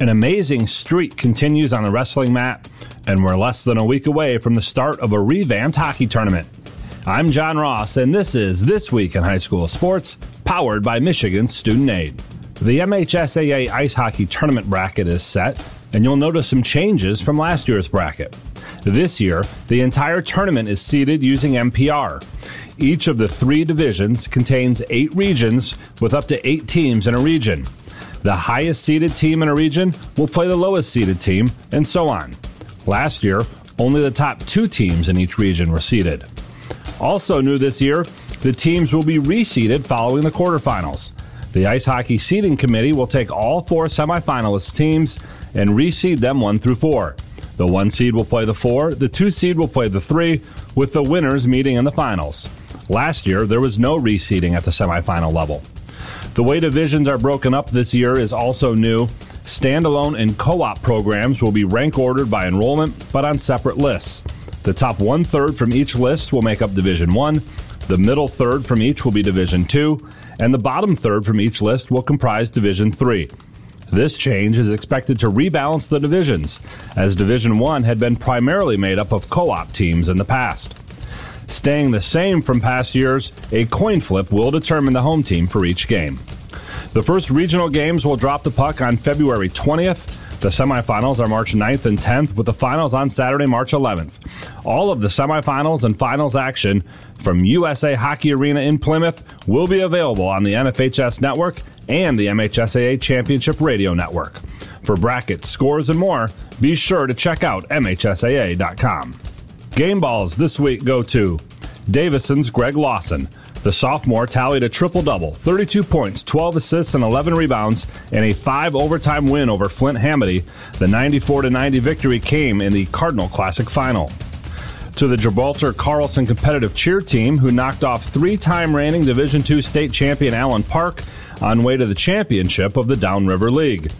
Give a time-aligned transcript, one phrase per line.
[0.00, 2.70] An amazing streak continues on the wrestling mat,
[3.06, 6.48] and we're less than a week away from the start of a revamped hockey tournament.
[7.06, 10.16] I'm John Ross, and this is This Week in High School Sports,
[10.46, 12.16] powered by Michigan Student Aid.
[12.62, 17.68] The MHSAA Ice Hockey Tournament bracket is set, and you'll notice some changes from last
[17.68, 18.34] year's bracket.
[18.82, 22.24] This year, the entire tournament is seeded using MPR.
[22.78, 27.20] Each of the three divisions contains eight regions with up to eight teams in a
[27.20, 27.66] region.
[28.22, 32.08] The highest seeded team in a region will play the lowest seeded team, and so
[32.08, 32.34] on.
[32.86, 33.42] Last year,
[33.78, 36.24] only the top two teams in each region were seeded.
[37.00, 38.04] Also new this year,
[38.42, 41.12] the teams will be reseeded following the quarterfinals.
[41.52, 45.18] The Ice Hockey Seeding Committee will take all four semifinalist teams
[45.54, 47.16] and reseed them one through four.
[47.56, 50.42] The one seed will play the four, the two seed will play the three,
[50.74, 52.48] with the winners meeting in the finals.
[52.88, 55.62] Last year, there was no reseeding at the semifinal level.
[56.34, 59.06] The way divisions are broken up this year is also new.
[59.44, 64.22] Standalone and co op programs will be rank ordered by enrollment, but on separate lists.
[64.62, 67.42] The top one third from each list will make up Division 1,
[67.90, 70.08] the middle third from each will be Division 2,
[70.38, 73.28] and the bottom third from each list will comprise Division 3.
[73.90, 76.60] This change is expected to rebalance the divisions,
[76.94, 80.79] as Division 1 had been primarily made up of co op teams in the past.
[81.50, 85.64] Staying the same from past years, a coin flip will determine the home team for
[85.64, 86.16] each game.
[86.92, 90.40] The first regional games will drop the puck on February 20th.
[90.40, 94.20] The semifinals are March 9th and 10th, with the finals on Saturday, March 11th.
[94.64, 96.82] All of the semifinals and finals action
[97.18, 102.26] from USA Hockey Arena in Plymouth will be available on the NFHS network and the
[102.26, 104.38] MHSAA Championship Radio Network.
[104.84, 106.28] For brackets, scores, and more,
[106.60, 109.14] be sure to check out MHSAA.com.
[109.72, 111.38] Game balls this week go to
[111.90, 113.28] Davison's Greg Lawson.
[113.62, 118.32] The sophomore tallied a triple double 32 points, 12 assists, and 11 rebounds in a
[118.32, 120.44] five overtime win over Flint Hamady.
[120.78, 124.10] The 94 90 victory came in the Cardinal Classic final.
[124.96, 129.62] To the Gibraltar Carlson competitive cheer team, who knocked off three time reigning Division II
[129.62, 131.02] state champion Allen Park
[131.40, 133.92] on way to the championship of the Downriver League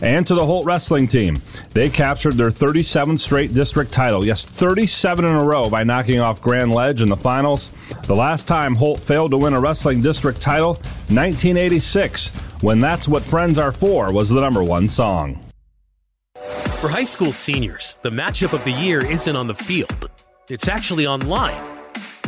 [0.00, 1.36] and to the Holt wrestling team.
[1.70, 4.24] They captured their 37th straight district title.
[4.24, 7.70] Yes, 37 in a row by knocking off Grand Ledge in the finals.
[8.04, 10.74] The last time Holt failed to win a wrestling district title,
[11.08, 12.28] 1986,
[12.62, 15.40] when That's What Friends Are For was the number one song.
[16.80, 20.10] For high school seniors, the matchup of the year isn't on the field,
[20.48, 21.71] it's actually online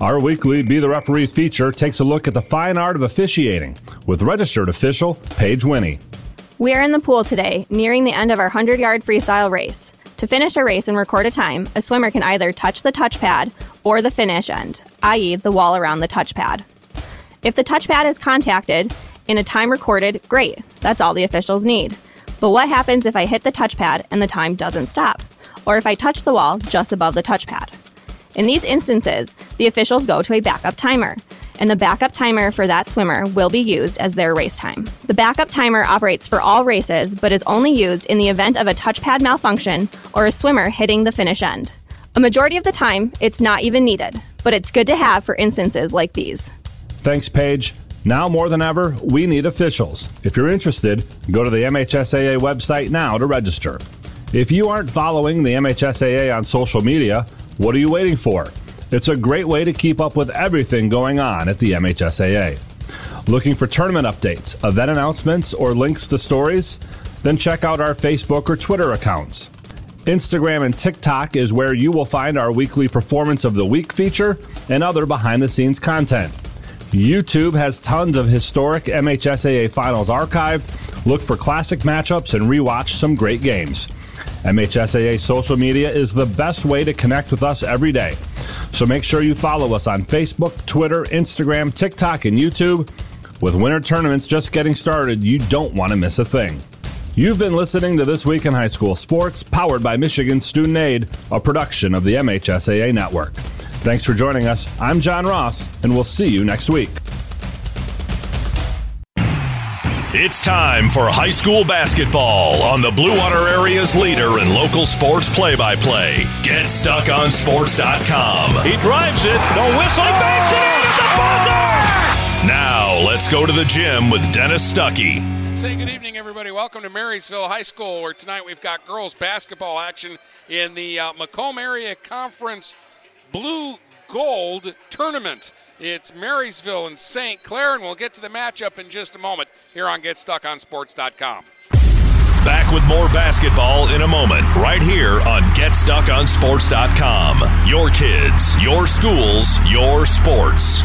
[0.00, 3.76] Our weekly Be the Referee feature takes a look at the fine art of officiating
[4.06, 6.00] with registered official Paige Winnie.
[6.58, 9.92] We are in the pool today, nearing the end of our 100 yard freestyle race.
[10.16, 13.52] To finish a race and record a time, a swimmer can either touch the touchpad
[13.84, 16.64] or the finish end, i.e., the wall around the touchpad.
[17.44, 18.92] If the touchpad is contacted
[19.28, 21.96] in a time recorded, great, that's all the officials need.
[22.40, 25.22] But what happens if I hit the touchpad and the time doesn't stop?
[25.66, 27.83] Or if I touch the wall just above the touchpad?
[28.34, 31.16] In these instances, the officials go to a backup timer,
[31.60, 34.84] and the backup timer for that swimmer will be used as their race time.
[35.06, 38.66] The backup timer operates for all races, but is only used in the event of
[38.66, 41.76] a touchpad malfunction or a swimmer hitting the finish end.
[42.16, 45.36] A majority of the time, it's not even needed, but it's good to have for
[45.36, 46.50] instances like these.
[47.02, 47.74] Thanks, Paige.
[48.04, 50.10] Now more than ever, we need officials.
[50.24, 53.78] If you're interested, go to the MHSAA website now to register.
[54.32, 57.26] If you aren't following the MHSAA on social media,
[57.58, 58.46] what are you waiting for?
[58.90, 62.58] It's a great way to keep up with everything going on at the MHSAA.
[63.28, 66.78] Looking for tournament updates, event announcements, or links to stories?
[67.22, 69.48] Then check out our Facebook or Twitter accounts.
[70.04, 74.38] Instagram and TikTok is where you will find our weekly Performance of the Week feature
[74.68, 76.32] and other behind the scenes content.
[76.90, 81.06] YouTube has tons of historic MHSAA finals archived.
[81.06, 83.93] Look for classic matchups and rewatch some great games.
[84.44, 88.12] MHSAA social media is the best way to connect with us every day.
[88.72, 92.90] So make sure you follow us on Facebook, Twitter, Instagram, TikTok, and YouTube.
[93.40, 96.60] With winter tournaments just getting started, you don't want to miss a thing.
[97.14, 101.08] You've been listening to This Week in High School Sports, powered by Michigan Student Aid,
[101.30, 103.32] a production of the MHSAA Network.
[103.32, 104.68] Thanks for joining us.
[104.80, 106.90] I'm John Ross, and we'll see you next week.
[110.16, 115.28] It's time for high school basketball on the Blue Water Area's leader in local sports
[115.28, 116.22] play by play.
[116.44, 118.64] Get stuck on GetStuckOnSports.com.
[118.64, 120.20] He drives it, the whistle, oh!
[120.22, 122.46] bangs it in at the buzzer!
[122.46, 125.18] Now, let's go to the gym with Dennis Stuckey.
[125.58, 126.52] Say good evening, everybody.
[126.52, 130.16] Welcome to Marysville High School, where tonight we've got girls basketball action
[130.48, 132.76] in the uh, Macomb Area Conference
[133.32, 133.74] Blue
[134.14, 135.52] Gold Tournament.
[135.80, 137.42] It's Marysville and St.
[137.42, 141.44] Clair, and we'll get to the matchup in just a moment here on GetStuckOnSports.com.
[142.44, 147.68] Back with more basketball in a moment, right here on GetStuckOnSports.com.
[147.68, 150.84] Your kids, your schools, your sports.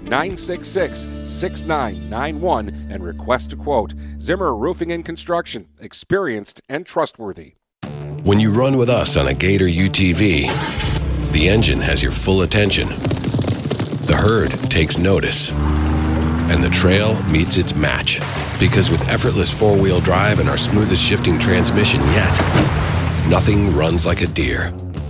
[0.11, 3.93] 966 6991 and request a quote.
[4.19, 7.53] Zimmer Roofing and Construction, experienced and trustworthy.
[8.23, 12.89] When you run with us on a Gator UTV, the engine has your full attention.
[12.89, 15.49] The herd takes notice.
[15.51, 18.19] And the trail meets its match.
[18.59, 22.37] Because with effortless four wheel drive and our smoothest shifting transmission yet,
[23.29, 24.73] nothing runs like a Deere.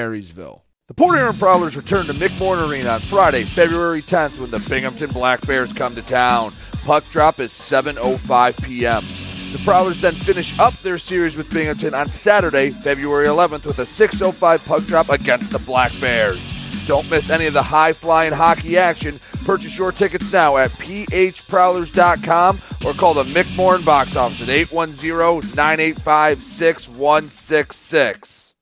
[0.00, 0.64] Marysville.
[0.88, 5.10] The Port Huron Prowlers return to McMorran Arena on Friday, February 10th when the Binghamton
[5.10, 6.52] Black Bears come to town.
[6.86, 9.02] Puck drop is 7.05 p.m.
[9.52, 13.82] The Prowlers then finish up their series with Binghamton on Saturday, February 11th with a
[13.82, 16.42] 6.05 puck drop against the Black Bears.
[16.86, 19.16] Don't miss any of the high flying hockey action.
[19.44, 26.38] Purchase your tickets now at phprowlers.com or call the McMorran box office at 810 985
[26.38, 28.39] 6166.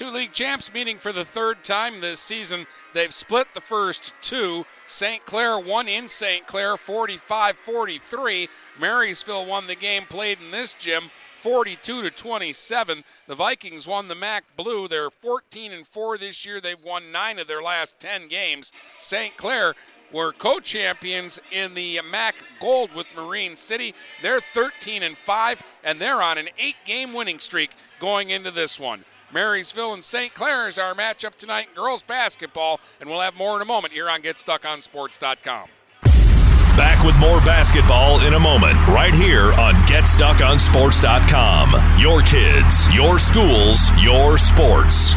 [0.00, 2.66] Two league champs meeting for the third time this season.
[2.94, 4.64] They've split the first two.
[4.86, 5.26] St.
[5.26, 6.46] Clair won in St.
[6.46, 8.48] Clair 45 43.
[8.78, 13.04] Marysville won the game played in this gym 42 to 27.
[13.26, 14.88] The Vikings won the MAC Blue.
[14.88, 16.62] They're 14 and 4 this year.
[16.62, 18.72] They've won 9 of their last 10 games.
[18.96, 19.36] St.
[19.36, 19.74] Clair
[20.12, 23.94] were co-champions in the MAC Gold with Marine City.
[24.22, 29.04] They're 13 and 5 and they're on an 8-game winning streak going into this one.
[29.32, 30.34] Marysville and St.
[30.34, 33.92] Clair is our matchup tonight in girls basketball, and we'll have more in a moment
[33.92, 35.68] here on GetStuckOnSports.com.
[36.76, 42.00] Back with more basketball in a moment, right here on GetStuckOnSports.com.
[42.00, 45.16] Your kids, your schools, your sports.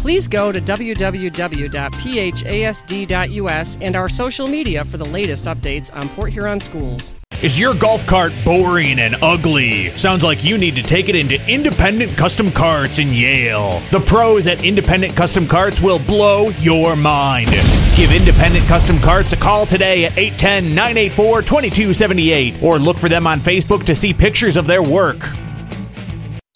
[0.00, 1.68] Please go to www.phasd.us
[3.82, 7.12] and our social media for the latest updates on Port Huron schools.
[7.42, 9.94] Is your golf cart boring and ugly?
[9.98, 13.80] Sounds like you need to take it into Independent Custom Carts in Yale.
[13.90, 17.50] The pros at Independent Custom Carts will blow your mind.
[17.94, 23.26] Give Independent Custom Carts a call today at 810 984 2278 or look for them
[23.26, 25.20] on Facebook to see pictures of their work.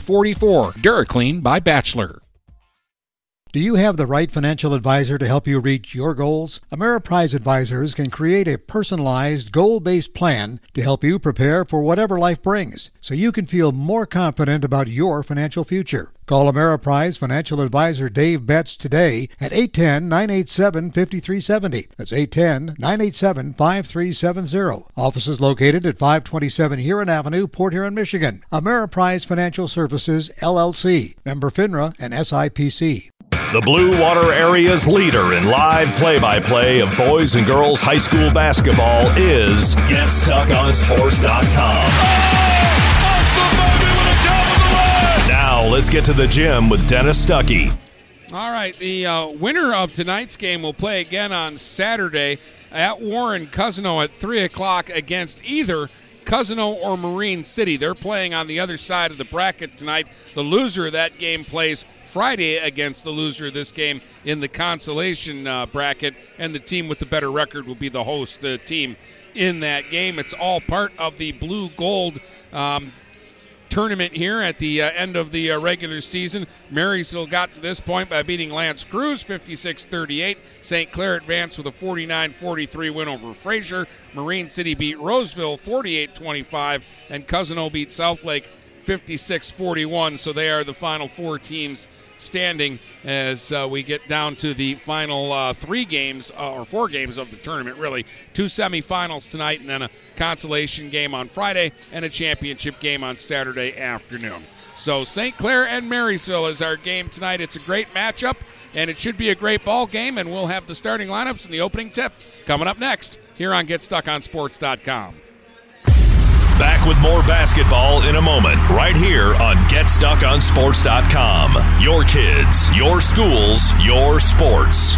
[0.00, 0.72] 44.
[0.72, 2.20] DuraClean by Bachelor.
[3.52, 6.60] Do you have the right financial advisor to help you reach your goals?
[6.70, 12.16] Ameriprise Advisors can create a personalized, goal based plan to help you prepare for whatever
[12.16, 16.12] life brings so you can feel more confident about your financial future.
[16.30, 21.88] Call Ameriprise Financial Advisor Dave Betts today at 810 987 5370.
[21.96, 24.84] That's 810 987 5370.
[24.96, 28.42] Office is located at 527 Huron Avenue, Port Huron, Michigan.
[28.52, 31.16] Ameriprise Financial Services, LLC.
[31.24, 33.10] Member FINRA and SIPC.
[33.52, 37.98] The Blue Water Area's leader in live play by play of boys and girls high
[37.98, 42.30] school basketball is GetStuckOnSports.com.
[42.30, 42.39] Now
[45.70, 47.72] let's get to the gym with Dennis Stuckey.
[48.32, 52.38] All right, the uh, winner of tonight's game will play again on Saturday
[52.72, 55.88] at Warren Cousino at 3 o'clock against either
[56.24, 57.76] Cousino or Marine City.
[57.76, 60.08] They're playing on the other side of the bracket tonight.
[60.34, 64.48] The loser of that game plays Friday against the loser of this game in the
[64.48, 68.58] consolation uh, bracket, and the team with the better record will be the host uh,
[68.58, 68.96] team
[69.36, 70.18] in that game.
[70.18, 72.18] It's all part of the blue gold.
[72.52, 72.90] Um,
[73.70, 76.46] tournament here at the uh, end of the uh, regular season.
[76.70, 80.38] Marysville got to this point by beating L'Anse Creuse 56 38.
[80.60, 80.92] St.
[80.92, 83.86] Clair advanced with a 49 43 win over Fraser.
[84.12, 90.16] Marine City beat Roseville 48 25, and Cousino beat Southlake 56 41.
[90.16, 91.88] So they are the final four teams
[92.20, 96.88] standing as uh, we get down to the final uh, three games uh, or four
[96.88, 98.06] games of the tournament, really.
[98.32, 103.16] Two semifinals tonight, and then a consolation game on Friday and a championship game on
[103.16, 104.42] Saturday afternoon.
[104.76, 105.36] So St.
[105.36, 107.40] Clair and Marysville is our game tonight.
[107.40, 108.36] It's a great matchup,
[108.74, 111.52] and it should be a great ball game, and we'll have the starting lineups and
[111.52, 112.12] the opening tip
[112.46, 115.14] coming up next here on GetStuckOnSports.com.
[116.60, 121.80] Back with more basketball in a moment, right here on GetStuckOnSports.com.
[121.80, 124.96] Your kids, your schools, your sports.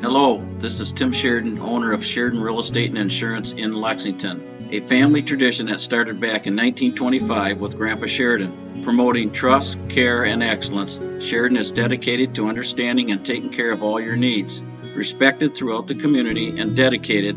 [0.00, 4.78] Hello, this is Tim Sheridan, owner of Sheridan Real Estate and Insurance in Lexington, a
[4.78, 8.84] family tradition that started back in 1925 with Grandpa Sheridan.
[8.84, 13.98] Promoting trust, care, and excellence, Sheridan is dedicated to understanding and taking care of all
[13.98, 14.62] your needs.
[14.94, 17.36] Respected throughout the community and dedicated,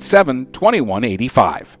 [0.01, 1.80] 987 2185.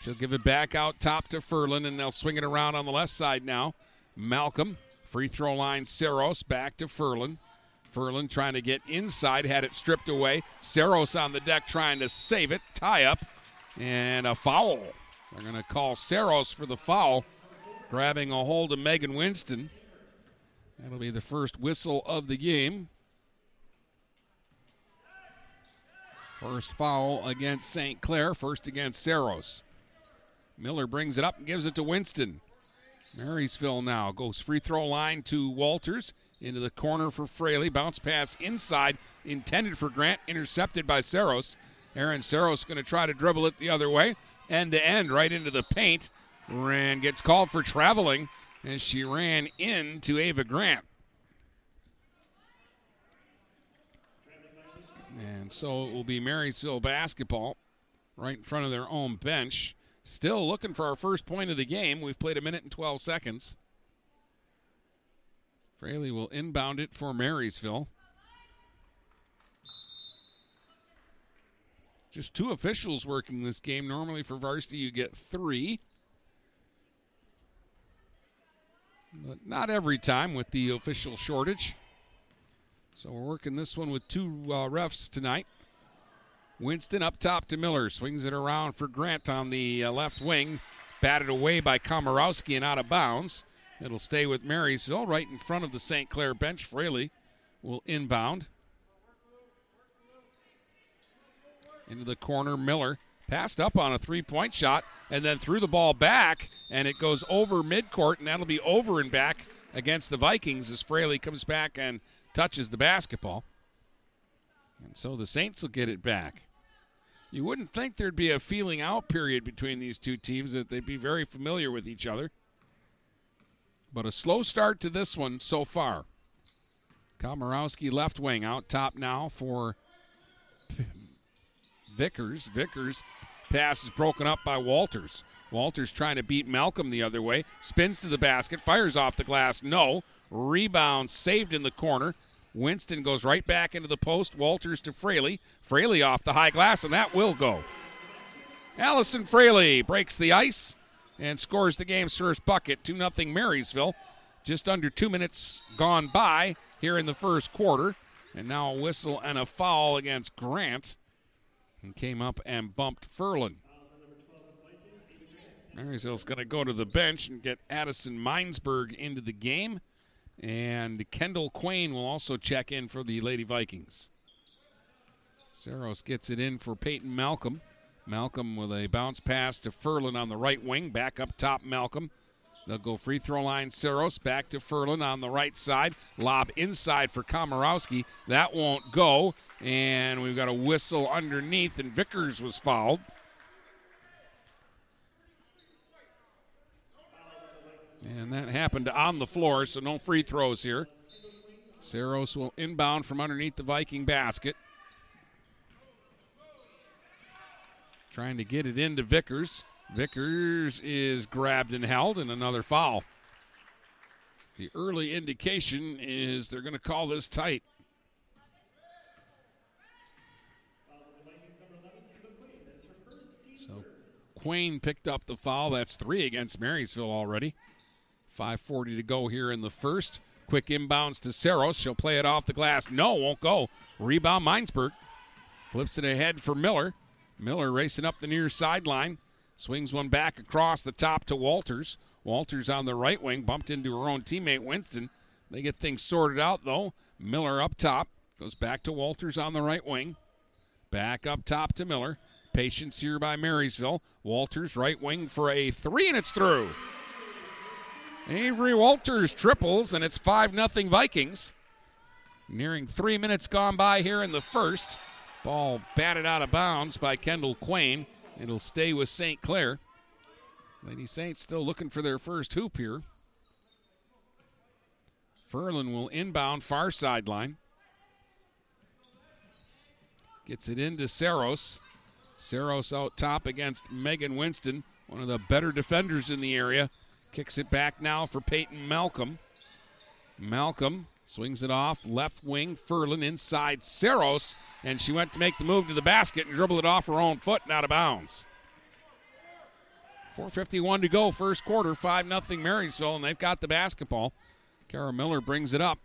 [0.00, 2.92] She'll give it back out top to Furlan, and they'll swing it around on the
[2.92, 3.74] left side now.
[4.16, 7.36] Malcolm, free throw line, Saros back to Furlan.
[7.94, 10.42] Furlan trying to get inside, had it stripped away.
[10.60, 12.60] Saros on the deck trying to save it.
[12.74, 13.24] Tie up
[13.78, 14.80] and a foul.
[15.32, 17.24] They're going to call Saros for the foul,
[17.90, 19.70] grabbing a hold of Megan Winston.
[20.78, 22.88] That'll be the first whistle of the game.
[26.36, 28.00] First foul against St.
[28.02, 29.62] Clair, first against Saros.
[30.58, 32.40] Miller brings it up and gives it to Winston.
[33.16, 37.68] Marysville now goes free throw line to Walters into the corner for Fraley.
[37.68, 41.56] Bounce pass inside, intended for Grant, intercepted by Saros.
[41.94, 44.16] Aaron Saros going to try to dribble it the other way,
[44.50, 46.10] end to end, right into the paint.
[46.48, 48.28] Ran gets called for traveling
[48.64, 50.84] as she ran into Ava Grant.
[55.18, 57.56] And so it will be Marysville basketball
[58.16, 59.75] right in front of their own bench.
[60.08, 62.00] Still looking for our first point of the game.
[62.00, 63.56] We've played a minute and 12 seconds.
[65.76, 67.88] Fraley will inbound it for Marysville.
[72.12, 73.88] Just two officials working this game.
[73.88, 75.80] Normally for varsity, you get three.
[79.12, 81.74] But not every time with the official shortage.
[82.94, 85.48] So we're working this one with two uh, refs tonight.
[86.58, 87.90] Winston up top to Miller.
[87.90, 90.60] Swings it around for Grant on the uh, left wing.
[91.00, 93.44] Batted away by Komorowski and out of bounds.
[93.80, 96.08] It'll stay with Marysville right in front of the St.
[96.08, 96.64] Clair bench.
[96.64, 97.10] Fraley
[97.62, 98.46] will inbound.
[101.88, 105.68] Into the corner, Miller passed up on a three point shot and then threw the
[105.68, 110.16] ball back, and it goes over midcourt, and that'll be over and back against the
[110.16, 112.00] Vikings as Fraley comes back and
[112.34, 113.44] touches the basketball.
[114.84, 116.45] And so the Saints will get it back.
[117.30, 120.86] You wouldn't think there'd be a feeling out period between these two teams, that they'd
[120.86, 122.30] be very familiar with each other.
[123.92, 126.04] But a slow start to this one so far.
[127.18, 129.76] Komorowski left wing out top now for
[131.94, 132.46] Vickers.
[132.46, 133.02] Vickers
[133.50, 135.24] pass is broken up by Walters.
[135.50, 137.44] Walters trying to beat Malcolm the other way.
[137.60, 139.62] Spins to the basket, fires off the glass.
[139.62, 140.02] No.
[140.30, 142.14] Rebound saved in the corner.
[142.56, 144.36] Winston goes right back into the post.
[144.36, 145.40] Walters to Fraley.
[145.60, 147.62] Fraley off the high glass, and that will go.
[148.78, 150.74] Allison Fraley breaks the ice
[151.18, 152.82] and scores the game's first bucket.
[152.82, 153.94] 2 0 Marysville.
[154.42, 157.94] Just under two minutes gone by here in the first quarter.
[158.34, 160.96] And now a whistle and a foul against Grant.
[161.82, 163.56] And came up and bumped Furlan.
[165.74, 169.80] Marysville's going to go to the bench and get Addison Minesburg into the game.
[170.42, 174.10] And Kendall Quain will also check in for the Lady Vikings.
[175.52, 177.60] Saros gets it in for Peyton Malcolm.
[178.06, 180.90] Malcolm with a bounce pass to Furlan on the right wing.
[180.90, 182.10] Back up top, Malcolm.
[182.66, 183.70] They'll go free throw line.
[183.70, 185.94] Saros back to Furlan on the right side.
[186.18, 188.04] Lob inside for Komorowski.
[188.28, 189.34] That won't go.
[189.60, 193.00] And we've got a whistle underneath, and Vickers was fouled.
[198.08, 200.88] And that happened on the floor, so no free throws here.
[201.80, 204.56] Saros will inbound from underneath the Viking basket.
[208.10, 209.64] Trying to get it into Vickers.
[209.94, 213.04] Vickers is grabbed and held, and another foul.
[214.56, 217.62] The early indication is they're going to call this tight.
[223.56, 223.84] So
[224.40, 225.70] Quain picked up the foul.
[225.70, 227.54] That's three against Marysville already.
[228.36, 230.20] 5.40 to go here in the first.
[230.46, 231.78] Quick inbounds to Saros.
[231.78, 232.90] She'll play it off the glass.
[232.90, 233.68] No, won't go.
[233.98, 234.90] Rebound Minesburg.
[235.70, 236.94] Flips it ahead for Miller.
[237.38, 239.18] Miller racing up the near sideline.
[239.56, 241.98] Swings one back across the top to Walters.
[242.24, 245.10] Walters on the right wing, bumped into her own teammate Winston.
[245.50, 246.92] They get things sorted out though.
[247.18, 248.08] Miller up top.
[248.38, 250.16] Goes back to Walters on the right wing.
[250.90, 252.18] Back up top to Miller.
[252.52, 254.02] Patience here by Marysville.
[254.22, 256.70] Walters right wing for a three, and it's through.
[258.28, 261.54] Avery Walters triples, and it's 5 0 Vikings.
[262.48, 265.00] Nearing three minutes gone by here in the first.
[265.44, 268.06] Ball batted out of bounds by Kendall Quain.
[268.40, 269.40] It'll stay with St.
[269.40, 269.78] Clair.
[270.82, 273.00] Lady Saints still looking for their first hoop here.
[275.52, 277.56] Furlan will inbound far sideline.
[280.46, 281.80] Gets it into Saros.
[282.36, 286.90] Saros out top against Megan Winston, one of the better defenders in the area.
[287.36, 289.38] Kicks it back now for Peyton Malcolm.
[290.38, 292.76] Malcolm swings it off left wing.
[292.76, 296.78] Furlan inside Saros, and she went to make the move to the basket and dribble
[296.78, 298.46] it off her own foot and out of bounds.
[300.34, 304.32] 4.51 to go, first quarter, 5 0 Marysville, and they've got the basketball.
[304.88, 305.98] Kara Miller brings it up.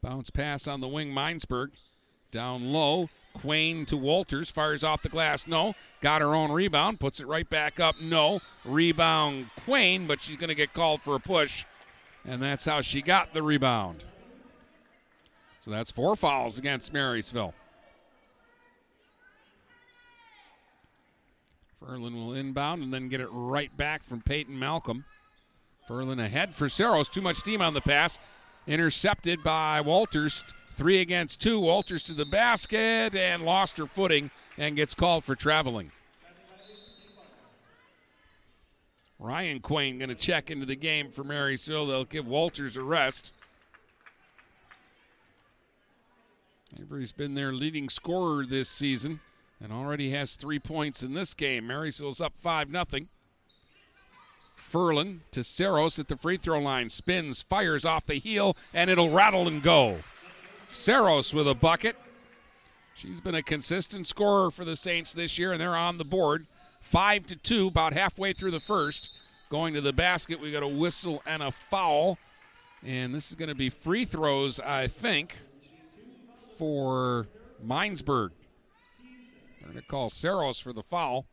[0.00, 1.76] Bounce pass on the wing, Minesburg.
[2.30, 3.08] Down low,
[3.42, 5.46] Quain to Walters, fires off the glass.
[5.46, 5.74] No.
[6.00, 8.00] Got her own rebound, puts it right back up.
[8.00, 8.40] No.
[8.64, 11.64] Rebound Quain, but she's going to get called for a push.
[12.24, 14.04] And that's how she got the rebound.
[15.60, 17.54] So that's four fouls against Marysville.
[21.80, 25.04] Furlan will inbound and then get it right back from Peyton Malcolm.
[25.88, 27.08] Furlan ahead for Saros.
[27.08, 28.18] Too much steam on the pass.
[28.66, 30.44] Intercepted by Walters.
[30.78, 31.58] Three against two.
[31.58, 35.90] Walters to the basket and lost her footing and gets called for traveling.
[39.18, 41.86] Ryan Quain going to check into the game for Marysville.
[41.86, 43.32] They'll give Walters a rest.
[46.80, 49.18] Avery's been their leading scorer this season
[49.60, 51.66] and already has three points in this game.
[51.66, 52.84] Marysville's up 5 0.
[54.56, 56.88] Furlan to Saros at the free throw line.
[56.88, 59.98] Spins, fires off the heel, and it'll rattle and go.
[60.68, 61.96] Saros with a bucket.
[62.94, 66.46] She's been a consistent scorer for the Saints this year, and they're on the board.
[66.80, 69.12] Five to two, about halfway through the first.
[69.50, 72.18] Going to the basket, we got a whistle and a foul.
[72.84, 75.36] And this is going to be free throws, I think,
[76.58, 77.26] for
[77.64, 78.30] Minesburg.
[79.60, 81.26] They're going to call Saros for the foul.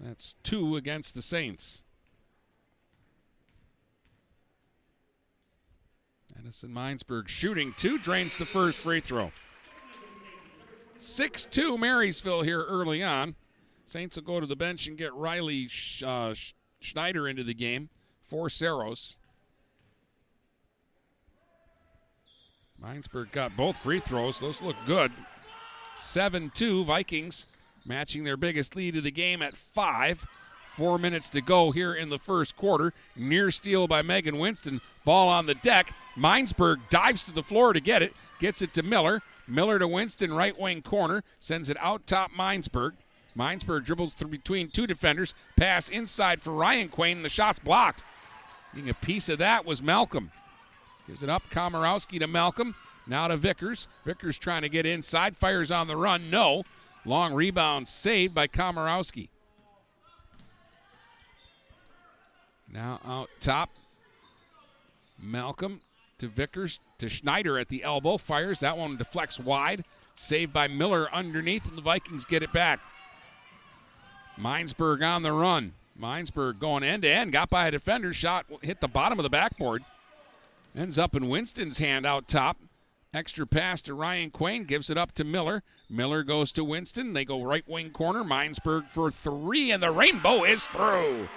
[0.00, 1.85] That's two against the Saints.
[6.46, 9.32] Edison Minesburg shooting two, drains the first free throw.
[10.94, 13.34] 6 2 Marysville here early on.
[13.84, 15.66] Saints will go to the bench and get Riley
[16.06, 16.34] uh,
[16.78, 17.88] Schneider into the game
[18.22, 19.18] for Saros.
[22.80, 24.38] Minesburg got both free throws.
[24.38, 25.10] Those look good.
[25.96, 27.48] 7 2 Vikings
[27.84, 30.24] matching their biggest lead of the game at 5.
[30.76, 32.92] Four minutes to go here in the first quarter.
[33.16, 34.82] Near steal by Megan Winston.
[35.06, 35.94] Ball on the deck.
[36.18, 38.12] Minesburg dives to the floor to get it.
[38.40, 39.22] Gets it to Miller.
[39.48, 41.22] Miller to Winston, right wing corner.
[41.38, 42.92] Sends it out top Minesburg.
[43.34, 45.34] Minesburg dribbles through between two defenders.
[45.56, 48.04] Pass inside for Ryan Quain, the shot's blocked.
[48.74, 50.30] Getting a piece of that was Malcolm.
[51.06, 51.48] Gives it up.
[51.48, 52.74] Komorowski to Malcolm.
[53.06, 53.88] Now to Vickers.
[54.04, 55.38] Vickers trying to get inside.
[55.38, 56.28] Fires on the run.
[56.28, 56.64] No.
[57.06, 59.30] Long rebound saved by Komorowski.
[62.72, 63.70] Now out top.
[65.22, 65.80] Malcolm
[66.18, 68.16] to Vickers to Schneider at the elbow.
[68.16, 68.60] Fires.
[68.60, 69.84] That one deflects wide.
[70.14, 72.80] Saved by Miller underneath, and the Vikings get it back.
[74.38, 75.72] Minesburg on the run.
[76.00, 77.32] Minesburg going end to end.
[77.32, 78.12] Got by a defender.
[78.12, 79.82] Shot hit the bottom of the backboard.
[80.76, 82.58] Ends up in Winston's hand out top.
[83.14, 84.66] Extra pass to Ryan Quain.
[84.66, 85.62] Gives it up to Miller.
[85.88, 87.14] Miller goes to Winston.
[87.14, 88.24] They go right wing corner.
[88.24, 91.28] Minesburg for three, and the rainbow is through.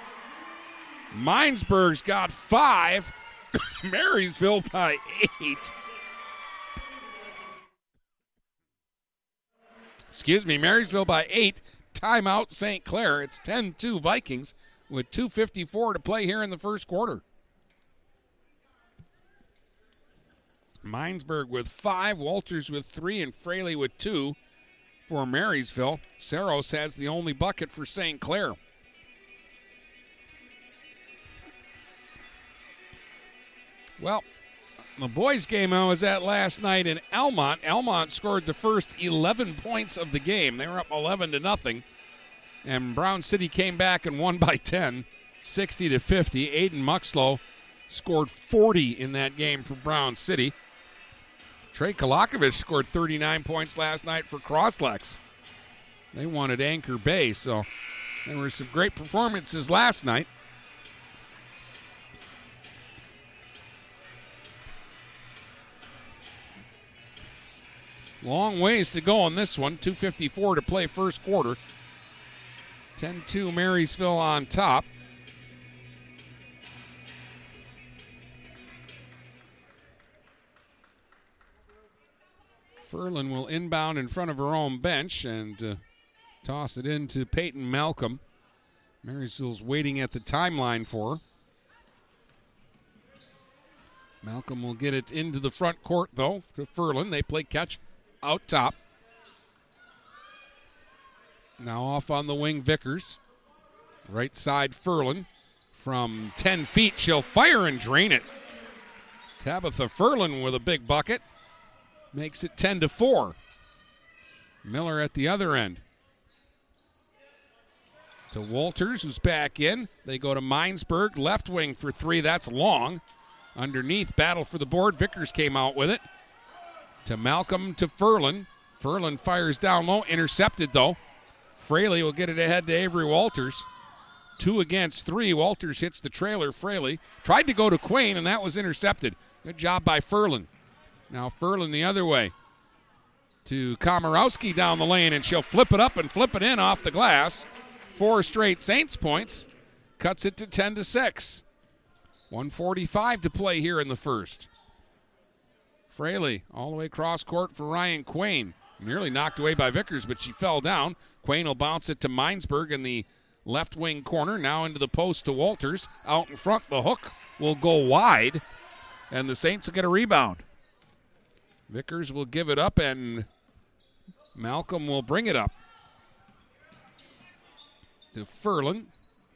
[1.16, 3.12] Minesburg's got five.
[3.84, 4.98] Marysville by
[5.42, 5.74] eight.
[10.08, 11.62] Excuse me, Marysville by eight.
[11.94, 12.84] Timeout St.
[12.84, 13.22] Clair.
[13.22, 14.56] It's 10 2 Vikings
[14.90, 17.22] with 2.54 to play here in the first quarter.
[20.86, 24.36] Minesburg with five, Walters with three, and Fraley with two
[25.06, 26.00] for Marysville.
[26.18, 28.22] Saros has the only bucket for St.
[28.22, 28.54] Clair.
[34.02, 34.24] Well,
[34.98, 37.62] the boys' game I was at last night in Almont.
[37.68, 40.58] Almont scored the first 11 points of the game.
[40.58, 41.84] They were up 11 to nothing,
[42.66, 45.06] and Brown City came back and won by 10,
[45.42, 46.48] 60 to 50.
[46.48, 47.40] Aiden Muxlow
[47.90, 50.54] scored 40 in that game for Brown City.
[51.74, 55.20] Trey Kolakovich scored 39 points last night for Croslex.
[56.14, 57.64] They wanted Anchor Bay, so
[58.28, 60.28] there were some great performances last night.
[68.22, 69.78] Long ways to go on this one.
[69.78, 71.56] 254 to play first quarter.
[72.98, 74.84] 10-2 Marysville on top.
[82.86, 85.76] Furlan will inbound in front of her own bench and uh,
[86.44, 88.20] toss it into Peyton Malcolm.
[89.04, 91.22] Marysville's waiting at the timeline for her.
[94.24, 97.12] Malcolm will get it into the front court, though, to Furlan.
[97.12, 97.80] They play catch
[98.24, 98.76] out top.
[101.58, 103.20] Now off on the wing, Vickers.
[104.08, 105.26] Right side, Furlan.
[105.72, 108.24] From 10 feet, she'll fire and drain it.
[109.40, 111.22] Tabitha Furlan with a big bucket.
[112.14, 113.36] Makes it 10 to 4.
[114.64, 115.80] Miller at the other end.
[118.34, 119.88] To Walters, who's back in.
[120.06, 122.22] They go to Minesburg, left wing for three.
[122.22, 123.02] That's long.
[123.56, 124.96] Underneath, battle for the board.
[124.96, 126.02] Vickers came out with it.
[127.10, 128.46] To Malcolm to Furlan.
[128.80, 130.96] Furlan fires down low, intercepted though.
[131.56, 133.66] Fraley will get it ahead to Avery Walters.
[134.38, 135.34] Two against three.
[135.34, 136.52] Walters hits the trailer.
[136.52, 139.16] Fraley tried to go to Quain, and that was intercepted.
[139.44, 140.46] Good job by Furlan.
[141.10, 142.32] Now Furlan the other way
[143.46, 146.84] to Komorowski down the lane, and she'll flip it up and flip it in off
[146.84, 147.48] the glass.
[147.88, 149.48] Four straight Saints points.
[149.98, 151.44] Cuts it to 10 to 6.
[152.30, 154.48] 145 to play here in the first.
[156.00, 158.54] Fraley all the way across court for Ryan Quain.
[158.80, 160.96] Nearly knocked away by Vickers, but she fell down.
[161.26, 163.04] Quain will bounce it to Minesburg in the
[163.44, 164.38] left wing corner.
[164.38, 165.90] Now into the post to Walters.
[166.08, 168.42] Out in front, the hook will go wide,
[169.12, 170.38] and the Saints will get a rebound.
[171.68, 173.26] Vickers will give it up, and
[174.38, 175.52] Malcolm will bring it up
[178.14, 178.86] to Furlan.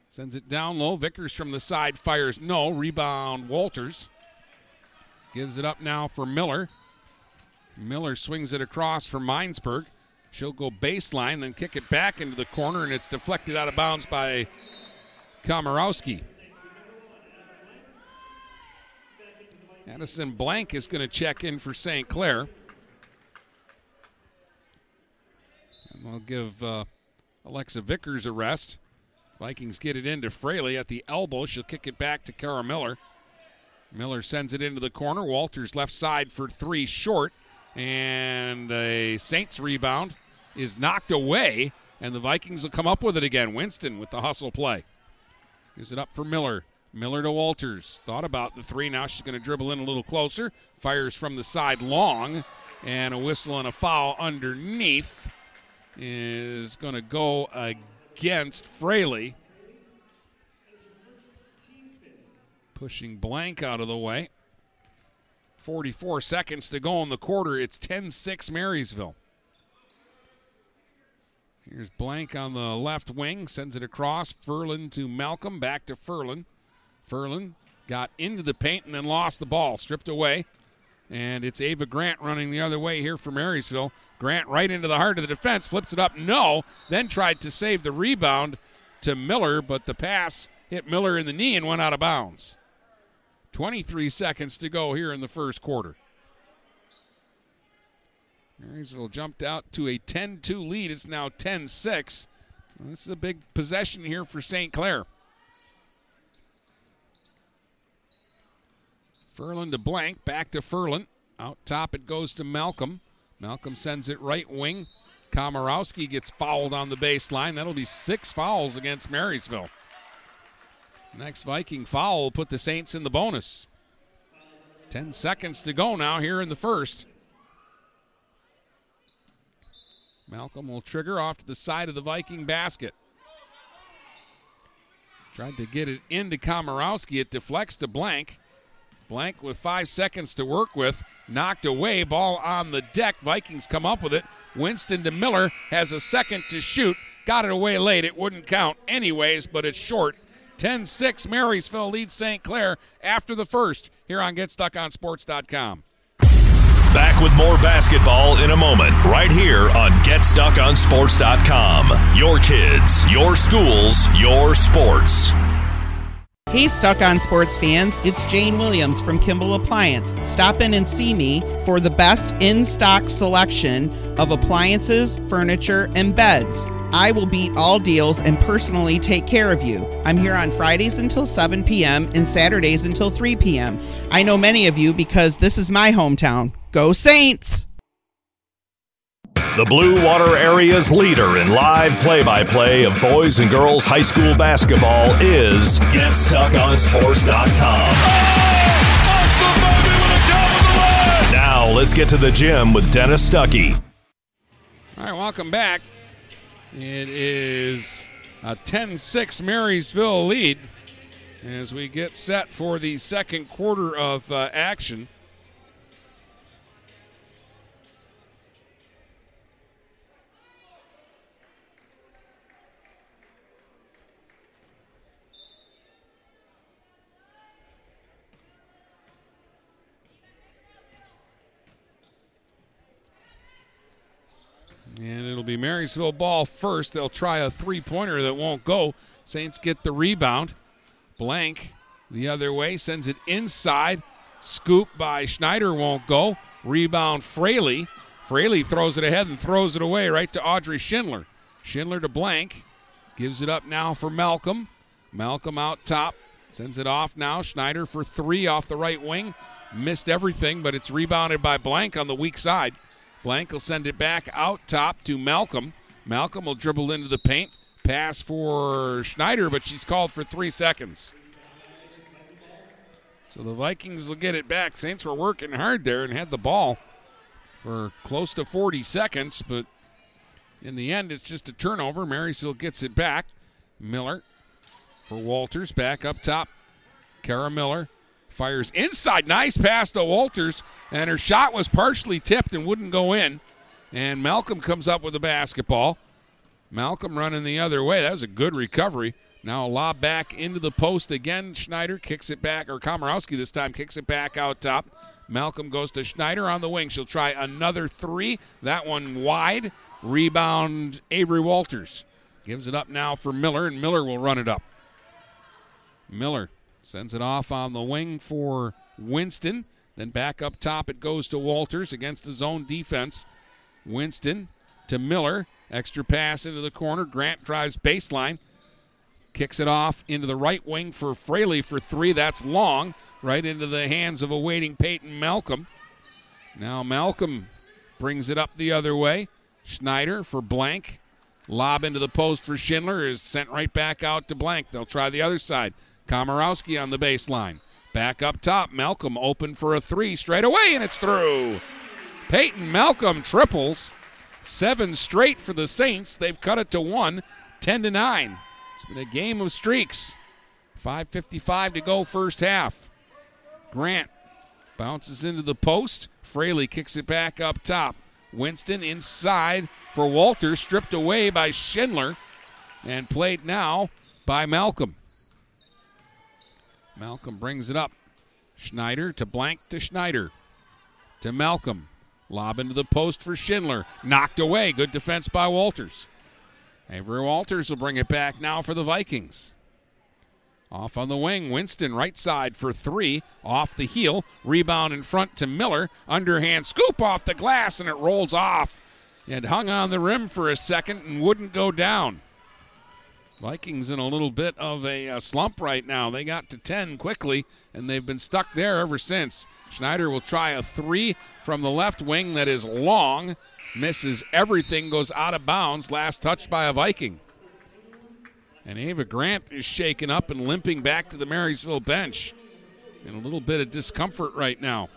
[0.08, 0.95] Sends it down low.
[0.95, 2.69] Vickers from the side fires no.
[2.69, 4.10] Rebound Walters.
[5.34, 6.69] Gives it up now for Miller.
[7.76, 9.88] Miller swings it across for Minesburg.
[10.30, 13.76] She'll go baseline, then kick it back into the corner, and it's deflected out of
[13.76, 14.48] bounds by
[15.43, 16.22] Komorowski.
[19.88, 22.08] Addison Blank is going to check in for St.
[22.08, 22.48] Clair.
[25.93, 26.86] And they'll give uh,
[27.46, 28.80] Alexa Vickers a rest.
[29.39, 31.46] Vikings get it into Fraley at the elbow.
[31.46, 32.98] She'll kick it back to Kara Miller.
[33.95, 35.23] Miller sends it into the corner.
[35.23, 37.32] Walters left side for three short.
[37.75, 40.15] And a Saints rebound
[40.56, 41.71] is knocked away.
[42.01, 43.53] And the Vikings will come up with it again.
[43.53, 44.84] Winston with the hustle play.
[45.77, 46.65] Gives it up for Miller.
[46.91, 48.01] Miller to Walters.
[48.06, 48.89] Thought about the three.
[48.89, 50.51] Now she's going to dribble in a little closer.
[50.77, 52.43] Fires from the side long.
[52.84, 55.34] And a whistle and a foul underneath
[55.97, 59.36] is going to go against Fraley.
[62.84, 64.28] Pushing Blank out of the way.
[65.56, 67.58] 44 seconds to go in the quarter.
[67.58, 69.15] It's 10 6 Marysville.
[71.62, 74.34] Here's Blank on the left wing, sends it across.
[74.34, 76.43] Furlan to Malcolm, back to Furlan.
[77.10, 77.54] Furlan
[77.88, 80.43] got into the paint and then lost the ball, stripped away.
[81.10, 83.93] And it's Ava Grant running the other way here for Marysville.
[84.19, 87.50] Grant right into the heart of the defense, flips it up, no, then tried to
[87.50, 88.58] save the rebound
[89.00, 92.58] to Miller, but the pass hit Miller in the knee and went out of bounds.
[93.54, 95.96] 23 seconds to go here in the first quarter.
[98.60, 100.92] Marysville jumped out to a 10 2 lead.
[100.92, 102.28] It's now 10 6.
[102.80, 104.74] This is a big possession here for St.
[104.74, 105.06] Clair.
[109.38, 111.08] Furlan to blank, back to Furlan.
[111.39, 113.00] Out top it goes to Malcolm.
[113.39, 114.88] Malcolm sends it right wing.
[115.32, 117.56] Komorowski gets fouled on the baseline.
[117.56, 119.70] That'll be six fouls against Marysville.
[121.17, 123.67] Next Viking foul put the Saints in the bonus.
[124.89, 127.08] 10 seconds to go now here in the first.
[130.29, 132.94] Malcolm will trigger off to the side of the Viking basket.
[135.33, 137.19] Tried to get it into Komorowski.
[137.19, 138.40] It deflects to Blank.
[139.10, 141.04] Blank with five seconds to work with.
[141.27, 142.04] Knocked away.
[142.04, 143.17] Ball on the deck.
[143.19, 144.23] Vikings come up with it.
[144.56, 146.96] Winston to Miller has a second to shoot.
[147.25, 148.06] Got it away late.
[148.06, 150.17] It wouldn't count anyways, but it's short.
[150.58, 152.43] 10 6, Marysville leads St.
[152.43, 155.83] Clair after the first here on GetStuckOnSports.com.
[156.93, 162.15] Back with more basketball in a moment, right here on GetStuckOnSports.com.
[162.15, 165.31] Your kids, your schools, your sports.
[166.51, 170.13] Hey, Stuck on Sports fans, it's Jane Williams from Kimball Appliance.
[170.21, 173.89] Stop in and see me for the best in stock selection
[174.19, 176.67] of appliances, furniture, and beds.
[176.94, 179.83] I will beat all deals and personally take care of you.
[180.06, 182.08] I'm here on Fridays until 7 p.m.
[182.13, 183.79] and Saturdays until 3 p.m.
[184.12, 186.54] I know many of you because this is my hometown.
[186.71, 187.65] Go Saints!
[189.35, 194.02] The Blue Water Area's leader in live play by play of boys and girls high
[194.02, 197.94] school basketball is GetStuckOnSports.com.
[201.31, 203.79] Now let's get to the gym with Dennis Stuckey.
[204.98, 205.81] All right, welcome back.
[206.76, 208.10] It is
[208.42, 210.58] a 10 6 Marysville lead
[211.46, 215.08] as we get set for the second quarter of uh, action.
[235.04, 236.93] And it'll be Marysville ball first.
[236.93, 238.93] They'll try a three pointer that won't go.
[239.25, 240.54] Saints get the rebound.
[241.17, 241.73] Blank
[242.10, 244.01] the other way sends it inside.
[244.39, 246.37] Scoop by Schneider won't go.
[246.63, 247.87] Rebound Fraley.
[248.21, 251.25] Fraley throws it ahead and throws it away right to Audrey Schindler.
[251.63, 252.63] Schindler to Blank.
[253.17, 254.69] Gives it up now for Malcolm.
[255.12, 256.15] Malcolm out top.
[256.49, 257.41] Sends it off now.
[257.41, 259.33] Schneider for three off the right wing.
[259.75, 262.73] Missed everything, but it's rebounded by Blank on the weak side.
[263.24, 265.74] Blank will send it back out top to Malcolm.
[266.06, 267.52] Malcolm will dribble into the paint.
[267.84, 271.13] Pass for Schneider, but she's called for three seconds.
[273.30, 274.78] So the Vikings will get it back.
[274.78, 276.78] Saints were working hard there and had the ball
[277.58, 279.65] for close to 40 seconds, but
[280.62, 282.06] in the end, it's just a turnover.
[282.06, 283.26] Marysville gets it back.
[283.80, 284.21] Miller
[285.04, 286.48] for Walters back up top.
[287.21, 287.90] Kara Miller
[288.34, 289.27] fires inside.
[289.27, 293.40] Nice pass to Walters, and her shot was partially tipped and wouldn't go in.
[293.92, 295.98] And Malcolm comes up with the basketball.
[296.71, 298.02] Malcolm running the other way.
[298.02, 299.13] That was a good recovery.
[299.44, 301.54] Now a lob back into the post again.
[301.54, 304.88] Schneider kicks it back, or Komorowski this time kicks it back out top.
[305.27, 306.90] Malcolm goes to Schneider on the wing.
[306.90, 308.40] She'll try another three.
[308.62, 309.71] That one wide.
[310.02, 312.06] Rebound Avery Walters.
[312.46, 314.62] Gives it up now for Miller, and Miller will run it up.
[316.10, 316.50] Miller
[316.84, 319.65] sends it off on the wing for Winston.
[319.96, 323.25] Then back up top, it goes to Walters against the zone defense.
[323.86, 324.50] Winston
[324.88, 325.48] to Miller.
[325.71, 327.06] Extra pass into the corner.
[327.06, 328.38] Grant drives baseline.
[329.34, 332.12] Kicks it off into the right wing for Fraley for three.
[332.12, 332.94] That's long.
[333.23, 335.67] Right into the hands of a waiting Peyton Malcolm.
[336.60, 337.48] Now Malcolm
[337.98, 339.27] brings it up the other way.
[339.63, 341.00] Schneider for blank.
[341.48, 344.69] Lob into the post for Schindler is sent right back out to blank.
[344.69, 345.73] They'll try the other side.
[346.08, 347.60] Komorowski on the baseline.
[347.93, 348.71] Back up top.
[348.71, 351.60] Malcolm open for a three straight away, and it's through.
[352.29, 353.93] Peyton Malcolm triples.
[354.41, 356.17] Seven straight for the Saints.
[356.17, 357.23] They've cut it to one,
[357.62, 358.37] 10 to 9.
[358.75, 360.17] It's been a game of streaks.
[360.83, 362.89] 5.55 to go, first half.
[363.71, 364.10] Grant
[364.75, 366.10] bounces into the post.
[366.21, 367.95] Fraley kicks it back up top.
[368.33, 372.17] Winston inside for Walter, stripped away by Schindler,
[372.85, 373.89] and played now
[374.25, 374.95] by Malcolm.
[376.98, 377.91] Malcolm brings it up.
[378.56, 380.31] Schneider to blank to Schneider.
[381.21, 381.89] To Malcolm.
[382.29, 383.85] Lob into the post for Schindler.
[384.04, 384.71] Knocked away.
[384.71, 386.08] Good defense by Walters.
[386.89, 389.56] Avery Walters will bring it back now for the Vikings.
[390.71, 393.21] Off on the wing, Winston right side for three.
[393.44, 394.25] Off the heel.
[394.44, 395.89] Rebound in front to Miller.
[396.08, 398.81] Underhand scoop off the glass and it rolls off.
[399.27, 402.21] It hung on the rim for a second and wouldn't go down.
[403.44, 406.10] Vikings in a little bit of a, uh, slump right now.
[406.10, 409.48] They got to 10 quickly, and they've been stuck there ever since.
[409.69, 413.35] Schneider will try a three from the left wing that is long.
[413.77, 415.91] Misses everything, goes out of bounds.
[415.91, 417.19] Last touch by a Viking.
[418.65, 422.33] And Ava Grant is shaken up and limping back to the Marysville bench.
[423.06, 424.87] In a little bit of discomfort right now.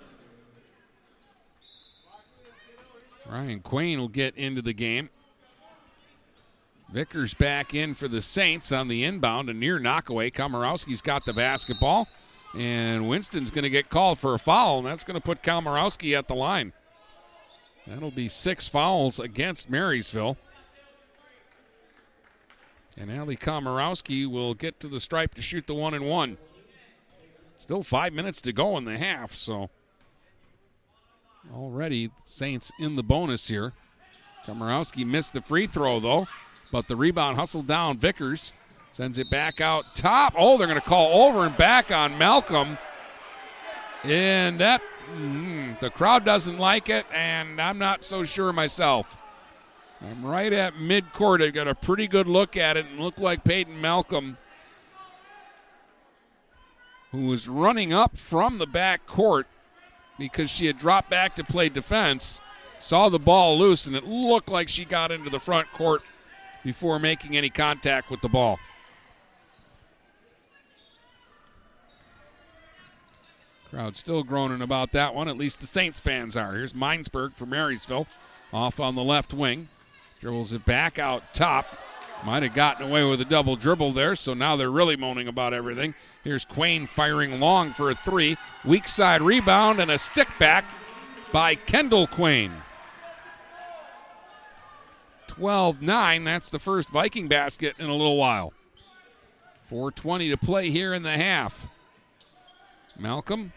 [3.28, 5.10] Ryan Quain will get into the game.
[6.96, 10.30] Vickers back in for the Saints on the inbound, a near knockaway.
[10.30, 12.08] Komorowski's got the basketball,
[12.56, 16.16] and Winston's going to get called for a foul, and that's going to put Komorowski
[16.16, 16.72] at the line.
[17.86, 20.38] That'll be six fouls against Marysville.
[22.96, 26.38] And Ali Komorowski will get to the stripe to shoot the one and one.
[27.58, 29.68] Still five minutes to go in the half, so
[31.52, 33.74] already Saints in the bonus here.
[34.46, 36.26] Komorowski missed the free throw though,
[36.70, 37.96] but the rebound hustled down.
[37.96, 38.52] Vickers
[38.92, 40.34] sends it back out top.
[40.36, 42.78] Oh, they're going to call over and back on Malcolm.
[44.04, 44.80] And that,
[45.18, 49.16] mm, the crowd doesn't like it, and I'm not so sure myself.
[50.02, 51.42] I'm right at midcourt.
[51.42, 54.36] I've got a pretty good look at it and look like Peyton Malcolm,
[57.12, 59.46] who was running up from the back court
[60.18, 62.40] because she had dropped back to play defense,
[62.78, 66.02] saw the ball loose, and it looked like she got into the front court
[66.66, 68.58] before making any contact with the ball.
[73.70, 75.28] Crowd still groaning about that one.
[75.28, 76.54] At least the Saints fans are.
[76.54, 78.08] Here's Minesburg for Marysville
[78.52, 79.68] off on the left wing.
[80.18, 81.66] Dribbles it back out top.
[82.24, 85.54] Might have gotten away with a double dribble there, so now they're really moaning about
[85.54, 85.94] everything.
[86.24, 88.36] Here's Quain firing long for a three.
[88.64, 90.64] Weak side rebound and a stick back
[91.30, 92.50] by Kendall Quain.
[95.36, 96.24] 12 9.
[96.24, 98.52] That's the first Viking basket in a little while.
[99.70, 101.66] 4.20 to play here in the half.
[102.98, 103.52] Malcolm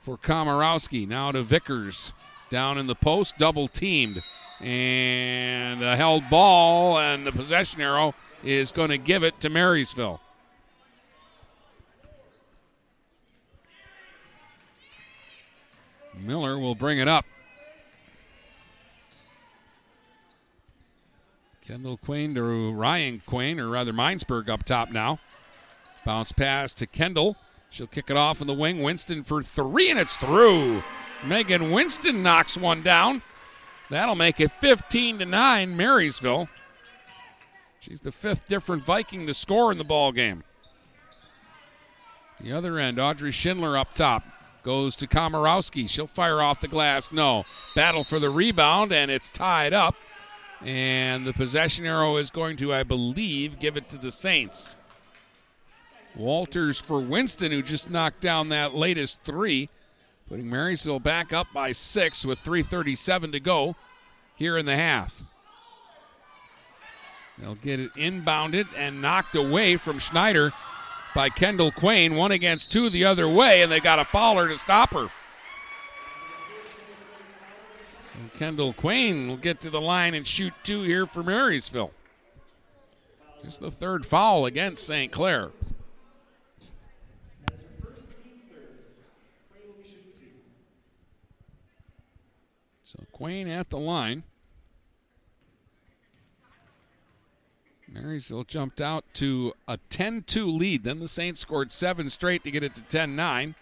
[0.00, 1.06] for Komorowski.
[1.06, 2.14] Now to Vickers.
[2.48, 4.22] Down in the post, double teamed.
[4.60, 10.20] And a held ball, and the possession arrow is going to give it to Marysville.
[16.18, 17.26] Miller will bring it up.
[21.66, 25.18] Kendall Quain to Ryan Quain, or rather Minesburg up top now.
[26.04, 27.36] Bounce pass to Kendall.
[27.70, 28.82] She'll kick it off in the wing.
[28.82, 30.84] Winston for three, and it's through.
[31.24, 33.20] Megan Winston knocks one down.
[33.90, 36.48] That'll make it 15 to 9, Marysville.
[37.80, 40.44] She's the fifth different Viking to score in the ball game.
[42.40, 44.22] The other end, Audrey Schindler up top.
[44.62, 45.88] Goes to Komorowski.
[45.88, 47.12] She'll fire off the glass.
[47.12, 47.44] No.
[47.74, 49.96] Battle for the rebound, and it's tied up.
[50.64, 54.76] And the possession arrow is going to, I believe, give it to the Saints.
[56.14, 59.68] Walters for Winston, who just knocked down that latest three,
[60.28, 63.76] putting Marysville back up by six with 3.37 to go
[64.34, 65.22] here in the half.
[67.38, 70.52] They'll get it inbounded and knocked away from Schneider
[71.14, 72.16] by Kendall Quain.
[72.16, 75.08] One against two the other way, and they got a fouler to stop her.
[78.16, 81.92] So Kendall Quain will get to the line and shoot two here for Marysville.
[83.44, 85.12] It's the third foul against St.
[85.12, 85.50] Clair.
[92.82, 94.22] So Quain at the line.
[97.88, 100.84] Marysville jumped out to a 10 2 lead.
[100.84, 103.54] Then the Saints scored seven straight to get it to 10 9.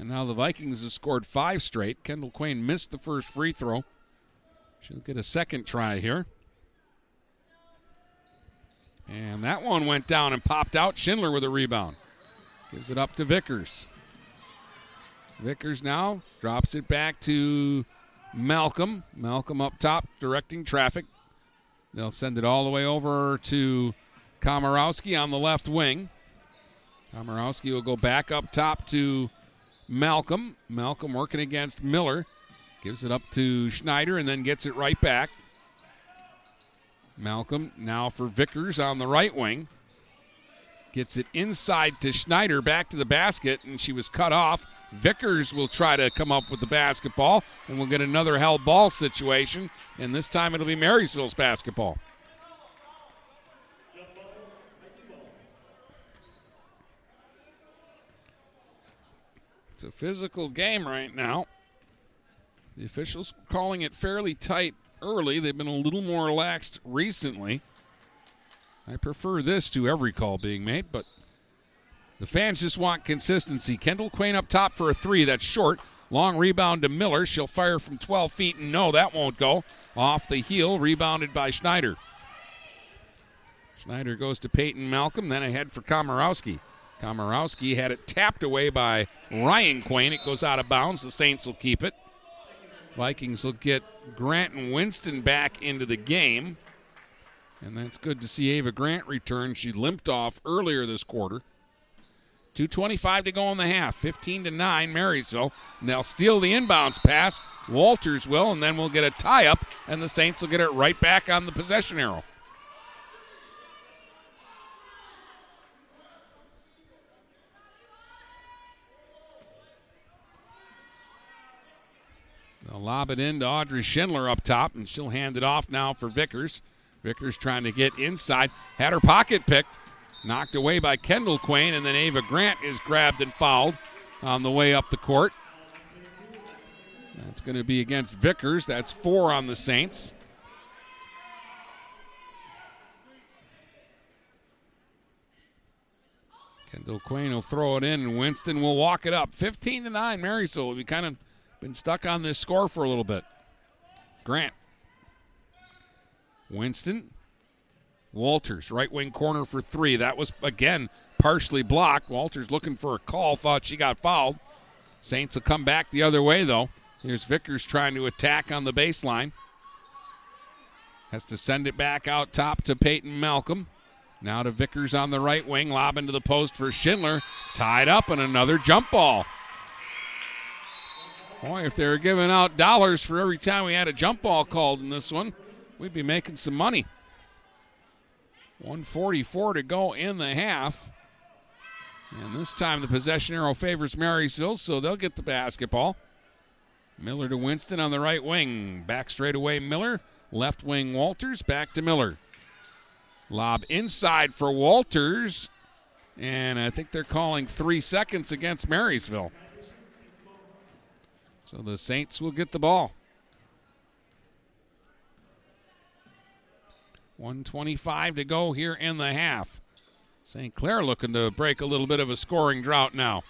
[0.00, 2.02] And now the Vikings have scored five straight.
[2.04, 3.84] Kendall Quain missed the first free throw.
[4.80, 6.24] She'll get a second try here.
[9.12, 10.96] And that one went down and popped out.
[10.96, 11.96] Schindler with a rebound.
[12.72, 13.88] Gives it up to Vickers.
[15.38, 17.84] Vickers now drops it back to
[18.32, 19.02] Malcolm.
[19.14, 21.04] Malcolm up top, directing traffic.
[21.92, 23.94] They'll send it all the way over to
[24.40, 26.08] Komorowski on the left wing.
[27.14, 29.28] Komorowski will go back up top to
[29.90, 30.56] Malcolm.
[30.68, 32.24] Malcolm working against Miller.
[32.82, 35.28] Gives it up to Schneider and then gets it right back.
[37.18, 39.68] Malcolm now for Vickers on the right wing.
[40.92, 44.66] Gets it inside to Schneider, back to the basket, and she was cut off.
[44.92, 48.90] Vickers will try to come up with the basketball, and we'll get another held ball
[48.90, 51.98] situation, and this time it'll be Marysville's basketball.
[59.82, 61.46] It's a physical game right now.
[62.76, 65.38] The officials calling it fairly tight early.
[65.38, 67.62] They've been a little more relaxed recently.
[68.86, 71.06] I prefer this to every call being made, but
[72.18, 73.78] the fans just want consistency.
[73.78, 75.24] Kendall Quain up top for a three.
[75.24, 75.80] That's short.
[76.10, 77.24] Long rebound to Miller.
[77.24, 79.64] She'll fire from 12 feet, and no, that won't go.
[79.96, 81.96] Off the heel, rebounded by Schneider.
[83.78, 86.58] Schneider goes to Peyton Malcolm, then ahead for Komorowski.
[87.00, 90.12] Komorowski had it tapped away by Ryan Quain.
[90.12, 91.02] It goes out of bounds.
[91.02, 91.94] The Saints will keep it.
[92.96, 93.82] Vikings will get
[94.16, 96.56] Grant and Winston back into the game.
[97.62, 99.54] And that's good to see Ava Grant return.
[99.54, 101.42] She limped off earlier this quarter.
[102.54, 103.94] 2.25 to go in the half.
[103.94, 105.52] 15 to 9, Marysville.
[105.80, 107.40] And they'll steal the inbounds pass.
[107.68, 110.72] Walters will, and then we'll get a tie up, and the Saints will get it
[110.72, 112.24] right back on the possession arrow.
[122.70, 125.92] They'll lob it in to Audrey Schindler up top, and she'll hand it off now
[125.92, 126.62] for Vickers.
[127.02, 128.50] Vickers trying to get inside.
[128.76, 129.78] Had her pocket picked.
[130.24, 133.78] Knocked away by Kendall Quain, and then Ava Grant is grabbed and fouled
[134.22, 135.32] on the way up the court.
[137.24, 138.66] That's going to be against Vickers.
[138.66, 140.14] That's four on the Saints.
[146.70, 149.34] Kendall Quain will throw it in, and Winston will walk it up.
[149.34, 150.74] 15 to 9, Marysville.
[150.74, 151.16] We kind of
[151.60, 153.24] been stuck on this score for a little bit.
[154.24, 154.54] Grant.
[156.50, 157.10] Winston.
[158.12, 159.94] Walters, right wing corner for three.
[159.94, 162.10] That was, again, partially blocked.
[162.10, 164.38] Walters looking for a call, thought she got fouled.
[165.00, 166.70] Saints will come back the other way, though.
[167.02, 169.30] Here's Vickers trying to attack on the baseline.
[171.12, 173.68] Has to send it back out top to Peyton Malcolm.
[174.20, 177.20] Now to Vickers on the right wing, lob into the post for Schindler.
[177.54, 179.24] Tied up and another jump ball.
[181.42, 184.44] Boy, if they were giving out dollars for every time we had a jump ball
[184.44, 185.32] called in this one,
[185.78, 186.84] we'd be making some money.
[188.58, 190.90] 144 to go in the half.
[192.22, 195.96] And this time the possession arrow favors Marysville, so they'll get the basketball.
[196.98, 198.84] Miller to Winston on the right wing.
[198.86, 200.00] Back straight away, Miller.
[200.30, 201.40] Left wing, Walters.
[201.40, 202.18] Back to Miller.
[203.30, 205.48] Lob inside for Walters.
[206.18, 209.32] And I think they're calling three seconds against Marysville.
[211.50, 212.92] So the Saints will get the ball.
[217.16, 219.60] 125 to go here in the half.
[220.22, 220.54] St.
[220.54, 223.24] Clair looking to break a little bit of a scoring drought now.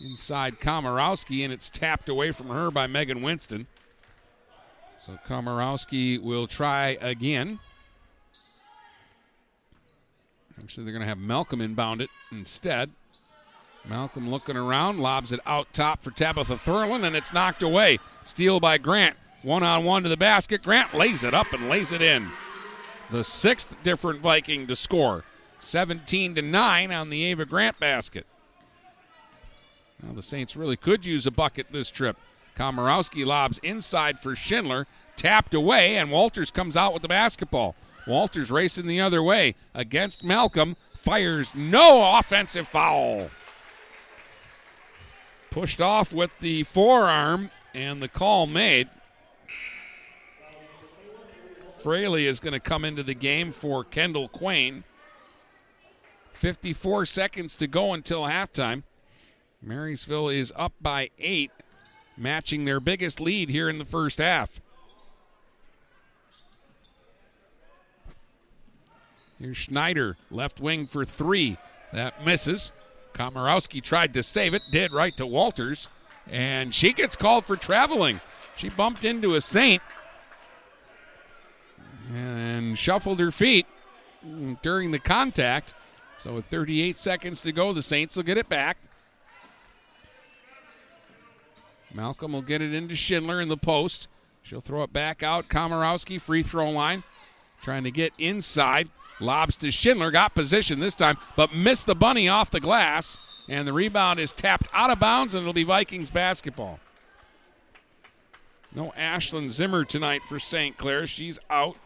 [0.00, 3.66] Inside Komorowski, and it's tapped away from her by Megan Winston.
[4.96, 7.58] So Komorowski will try again.
[10.58, 12.88] Actually, they're going to have Malcolm inbound it instead.
[13.88, 17.98] Malcolm looking around, lobs it out top for Tabitha Furlan, and it's knocked away.
[18.22, 19.16] Steal by Grant.
[19.42, 20.62] One on one to the basket.
[20.62, 22.28] Grant lays it up and lays it in.
[23.10, 25.24] The sixth different Viking to score.
[25.60, 28.26] 17 to 9 on the Ava Grant basket.
[30.02, 32.16] Now the Saints really could use a bucket this trip.
[32.54, 34.86] Komorowski lobs inside for Schindler,
[35.16, 37.74] tapped away, and Walters comes out with the basketball.
[38.06, 43.30] Walters racing the other way against Malcolm, fires no offensive foul.
[45.50, 48.88] Pushed off with the forearm, and the call made.
[51.78, 54.82] Fraley is going to come into the game for Kendall Quain.
[56.32, 58.82] 54 seconds to go until halftime.
[59.62, 61.50] Marysville is up by eight,
[62.16, 64.60] matching their biggest lead here in the first half.
[69.40, 71.56] Here's Schneider, left wing for three.
[71.92, 72.72] That misses.
[73.18, 75.88] Komorowski tried to save it, did right to Walters,
[76.30, 78.20] and she gets called for traveling.
[78.54, 79.82] She bumped into a Saint
[82.14, 83.66] and shuffled her feet
[84.62, 85.74] during the contact.
[86.18, 88.78] So with 38 seconds to go, the Saints will get it back.
[91.92, 94.08] Malcolm will get it into Schindler in the post.
[94.42, 95.48] She'll throw it back out.
[95.48, 97.02] Komorowski, free throw line.
[97.62, 98.88] Trying to get inside.
[99.20, 100.10] Lobs to Schindler.
[100.10, 103.18] Got position this time, but missed the bunny off the glass.
[103.48, 106.78] And the rebound is tapped out of bounds, and it'll be Vikings basketball.
[108.74, 110.76] No Ashlyn Zimmer tonight for St.
[110.76, 111.06] Clair.
[111.06, 111.76] She's out.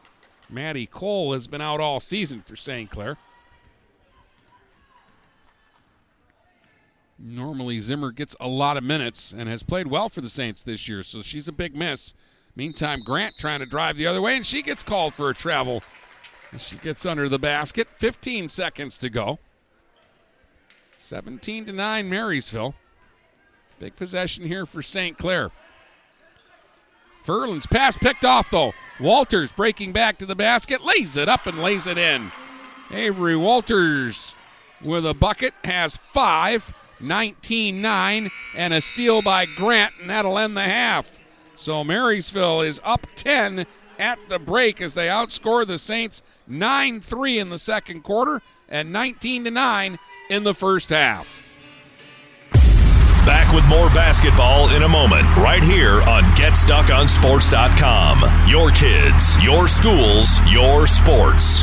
[0.51, 2.91] Maddie Cole has been out all season for St.
[2.91, 3.17] Clair.
[7.19, 10.89] Normally, Zimmer gets a lot of minutes and has played well for the Saints this
[10.89, 12.15] year, so she's a big miss.
[12.57, 15.83] Meantime, Grant trying to drive the other way, and she gets called for a travel.
[16.59, 17.89] She gets under the basket.
[17.89, 19.39] 15 seconds to go.
[20.97, 22.75] 17 to 9, Marysville.
[23.81, 25.17] Big possession here for St.
[25.19, 25.51] Clair.
[27.23, 28.73] Furlan's pass picked off, though.
[29.01, 32.31] Walters breaking back to the basket, lays it up and lays it in.
[32.93, 34.37] Avery Walters
[34.83, 36.75] with a bucket has five.
[37.03, 41.21] 19 9, and a steal by Grant, and that'll end the half.
[41.55, 43.67] So Marysville is up 10
[43.99, 48.93] at the break as they outscore the Saints 9 3 in the second quarter and
[48.93, 49.99] 19 9
[50.31, 51.43] in the first half.
[53.25, 58.49] Back with more basketball in a moment, right here on GetStuckOnSports.com.
[58.49, 61.63] Your kids, your schools, your sports.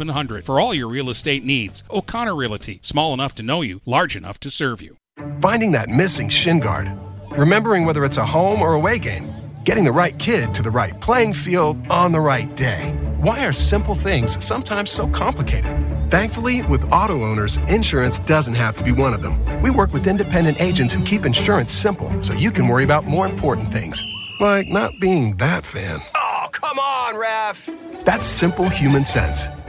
[0.01, 1.83] 8700 for all your real estate needs.
[1.91, 4.97] O'Connor Realty, small enough to know you, large enough to serve you.
[5.41, 6.91] Finding that missing shin guard,
[7.31, 9.31] remembering whether it's a home or away game,
[9.63, 12.93] getting the right kid to the right playing field on the right day.
[13.19, 15.71] Why are simple things sometimes so complicated?
[16.09, 19.37] Thankfully, with auto owners, insurance doesn't have to be one of them.
[19.61, 23.27] We work with independent agents who keep insurance simple so you can worry about more
[23.27, 24.03] important things,
[24.39, 26.01] like not being that fan.
[26.15, 27.69] Oh, come on, ref.
[28.03, 29.47] That's simple human sense.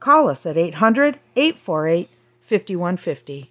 [0.00, 2.08] Call us at 800 848
[2.40, 3.50] 5150.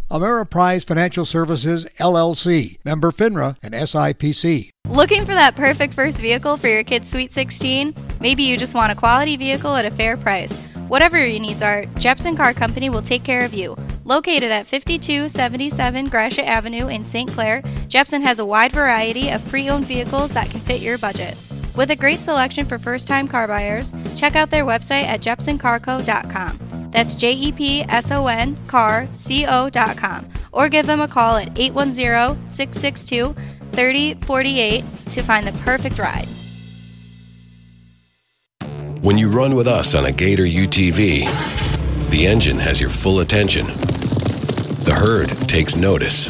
[0.11, 4.69] Ameriprise Financial Services, LLC, member FINRA and SIPC.
[4.89, 7.95] Looking for that perfect first vehicle for your kid's Sweet 16?
[8.19, 10.57] Maybe you just want a quality vehicle at a fair price.
[10.89, 13.77] Whatever your needs are, Jepson Car Company will take care of you.
[14.03, 17.31] Located at 5277 Gratiot Avenue in St.
[17.31, 21.37] Clair, Jepson has a wide variety of pre owned vehicles that can fit your budget.
[21.75, 26.91] With a great selection for first time car buyers, check out their website at jepsoncarco.com.
[26.91, 30.27] That's J E P S O N car C O.com.
[30.51, 33.33] Or give them a call at 810 662
[33.71, 36.27] 3048 to find the perfect ride.
[39.01, 43.67] When you run with us on a Gator UTV, the engine has your full attention.
[44.83, 46.29] The herd takes notice.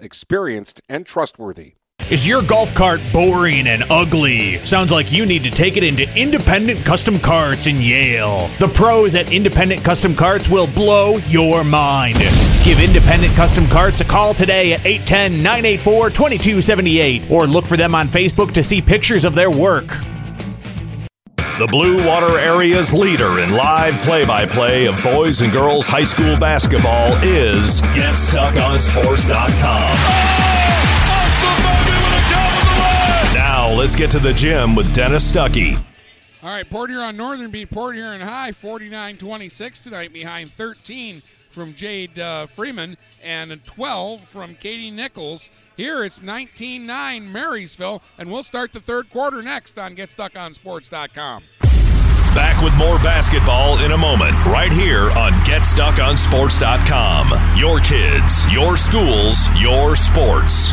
[0.00, 1.74] experienced and trustworthy.
[2.10, 4.62] Is your golf cart boring and ugly?
[4.66, 8.48] Sounds like you need to take it into Independent Custom Carts in Yale.
[8.58, 12.18] The pros at Independent Custom Carts will blow your mind.
[12.64, 17.94] Give Independent Custom Carts a call today at 810 984 2278 or look for them
[17.94, 19.86] on Facebook to see pictures of their work.
[21.58, 26.02] The Blue Water Area's leader in live play by play of boys and girls high
[26.02, 29.92] school basketball is GetStuckOnSports.com.
[33.34, 35.76] Now let's get to the gym with Dennis Stuckey.
[36.42, 41.20] All right, Port Huron Northern beat Port here Huron High 49 26 tonight, behind 13
[41.52, 45.50] from Jade uh, Freeman and 12 from Katie Nichols.
[45.76, 51.42] Here it's 19 9 Marysville, and we'll start the third quarter next on GetStuckOnSports.com.
[52.34, 57.58] Back with more basketball in a moment, right here on GetStuckOnSports.com.
[57.58, 60.72] Your kids, your schools, your sports.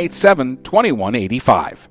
[0.07, 1.90] 987 2185.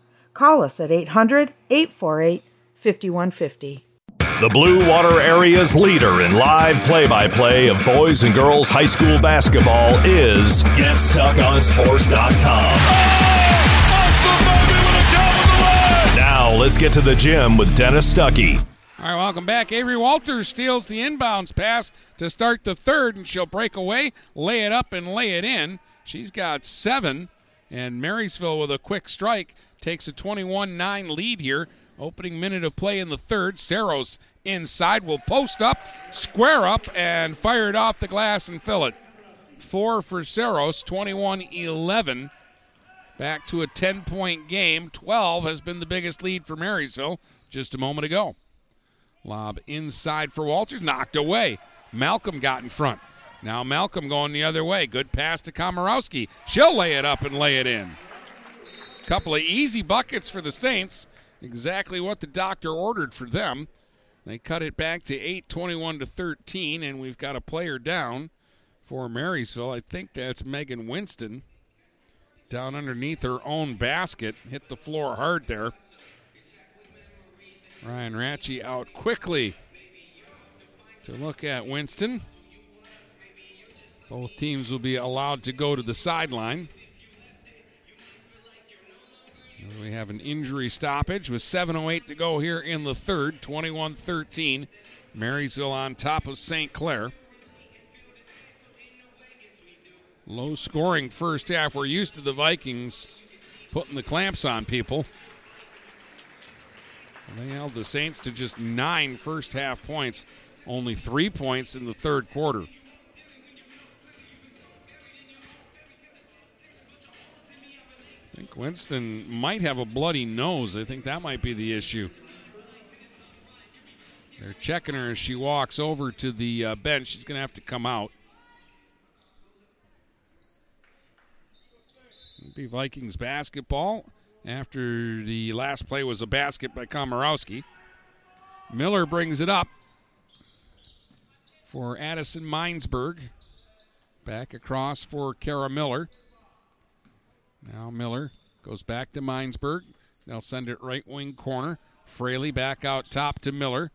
[0.33, 2.43] Call us at 800 848
[2.75, 3.85] 5150.
[4.41, 8.87] The Blue Water Area's leader in live play by play of boys and girls high
[8.87, 12.79] school basketball is GetStuckOnSports.com.
[16.15, 18.57] Now let's get to the gym with Dennis Stuckey.
[18.97, 19.71] All right, welcome back.
[19.71, 24.65] Avery Walters steals the inbounds pass to start the third, and she'll break away, lay
[24.65, 25.79] it up, and lay it in.
[26.03, 27.29] She's got seven,
[27.69, 31.67] and Marysville with a quick strike takes a 21 9 lead here.
[31.99, 33.59] Opening minute of play in the third.
[33.59, 35.77] Saros inside will post up,
[36.09, 38.95] square up, and fire it off the glass and fill it.
[39.59, 42.31] Four for Saros, 21 11.
[43.19, 44.89] Back to a 10 point game.
[44.89, 47.19] 12 has been the biggest lead for Marysville
[47.49, 48.35] just a moment ago.
[49.23, 51.59] Lob inside for Walters, knocked away.
[51.93, 52.99] Malcolm got in front.
[53.43, 54.87] Now Malcolm going the other way.
[54.87, 56.29] Good pass to Komorowski.
[56.47, 57.91] She'll lay it up and lay it in.
[59.11, 61.05] Couple of easy buckets for the Saints.
[61.41, 63.67] Exactly what the doctor ordered for them.
[64.25, 68.29] They cut it back to 8 21 to 13, and we've got a player down
[68.85, 69.69] for Marysville.
[69.69, 71.43] I think that's Megan Winston
[72.47, 74.33] down underneath her own basket.
[74.49, 75.73] Hit the floor hard there.
[77.85, 79.55] Ryan Ratchie out quickly
[81.03, 82.21] to look at Winston.
[84.09, 86.69] Both teams will be allowed to go to the sideline.
[89.79, 94.67] We have an injury stoppage with 7.08 to go here in the third, 21 13.
[95.13, 96.71] Marysville on top of St.
[96.71, 97.11] Clair.
[100.25, 101.75] Low scoring first half.
[101.75, 103.09] We're used to the Vikings
[103.71, 105.05] putting the clamps on people.
[107.37, 110.25] They held the Saints to just nine first half points,
[110.67, 112.65] only three points in the third quarter.
[118.31, 120.77] I think Winston might have a bloody nose.
[120.77, 122.09] I think that might be the issue.
[124.39, 127.07] They're checking her as she walks over to the uh, bench.
[127.07, 128.11] She's going to have to come out.
[132.39, 134.05] It'll be Vikings basketball
[134.45, 137.63] after the last play was a basket by Komorowski.
[138.73, 139.67] Miller brings it up
[141.65, 143.19] for Addison Minesburg.
[144.23, 146.07] Back across for Kara Miller.
[147.61, 148.31] Now Miller
[148.63, 149.81] goes back to Minesburg.
[150.25, 151.77] They'll send it right wing corner.
[152.05, 153.91] Fraley back out top to Miller.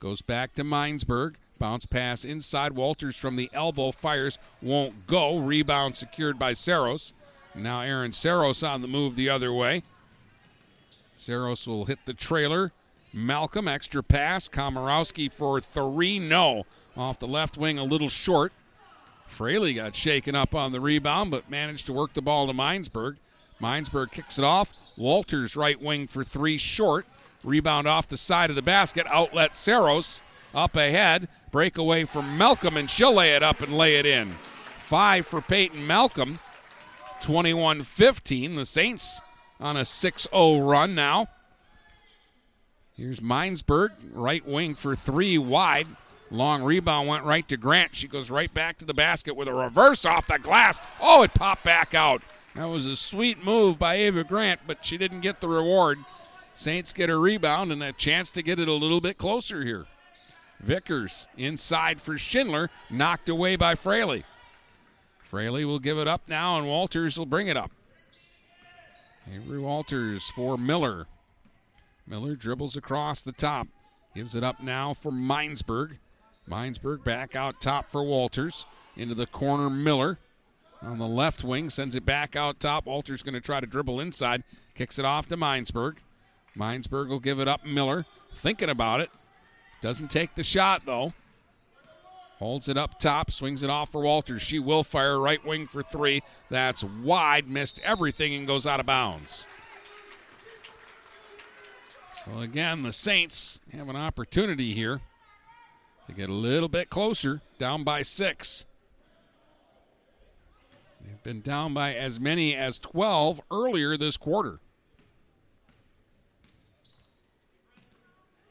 [0.00, 1.34] Goes back to Minesburg.
[1.58, 2.72] Bounce pass inside.
[2.72, 4.38] Walters from the elbow fires.
[4.62, 5.38] Won't go.
[5.38, 7.14] Rebound secured by Saros.
[7.54, 9.82] Now Aaron Saros on the move the other way.
[11.16, 12.72] Saros will hit the trailer.
[13.12, 14.48] Malcolm, extra pass.
[14.48, 16.18] Komorowski for three.
[16.18, 16.64] No.
[16.96, 18.52] Off the left wing, a little short.
[19.28, 23.18] Fraley got shaken up on the rebound, but managed to work the ball to Minesburg.
[23.60, 24.74] Minesburg kicks it off.
[24.96, 27.06] Walters right wing for three, short.
[27.44, 29.06] Rebound off the side of the basket.
[29.10, 30.22] Outlet Saros
[30.54, 31.28] up ahead.
[31.50, 34.28] Breakaway from Malcolm, and she'll lay it up and lay it in.
[34.28, 36.40] Five for Peyton Malcolm.
[37.20, 38.56] 21 15.
[38.56, 39.22] The Saints
[39.60, 41.28] on a 6 0 run now.
[42.96, 45.86] Here's Minesburg, right wing for three wide.
[46.30, 47.94] Long rebound went right to Grant.
[47.94, 50.80] She goes right back to the basket with a reverse off the glass.
[51.00, 52.22] Oh, it popped back out.
[52.54, 55.98] That was a sweet move by Ava Grant, but she didn't get the reward.
[56.54, 59.86] Saints get a rebound and a chance to get it a little bit closer here.
[60.60, 64.24] Vickers inside for Schindler, knocked away by Fraley.
[65.20, 67.70] Fraley will give it up now, and Walters will bring it up.
[69.32, 71.06] Avery Walters for Miller.
[72.06, 73.68] Miller dribbles across the top.
[74.14, 75.98] Gives it up now for Minesburg.
[76.48, 78.66] Minesburg back out top for Walters.
[78.96, 80.18] Into the corner, Miller.
[80.82, 82.86] On the left wing, sends it back out top.
[82.86, 84.44] Walters going to try to dribble inside.
[84.74, 85.98] Kicks it off to Minesburg.
[86.56, 87.64] Minesburg will give it up.
[87.64, 89.10] Miller thinking about it.
[89.80, 91.12] Doesn't take the shot, though.
[92.38, 94.42] Holds it up top, swings it off for Walters.
[94.42, 96.22] She will fire right wing for three.
[96.50, 99.48] That's wide, missed everything and goes out of bounds.
[102.24, 105.00] So again, the Saints have an opportunity here
[106.08, 108.66] to get a little bit closer, down by six.
[111.00, 114.58] They've been down by as many as 12 earlier this quarter.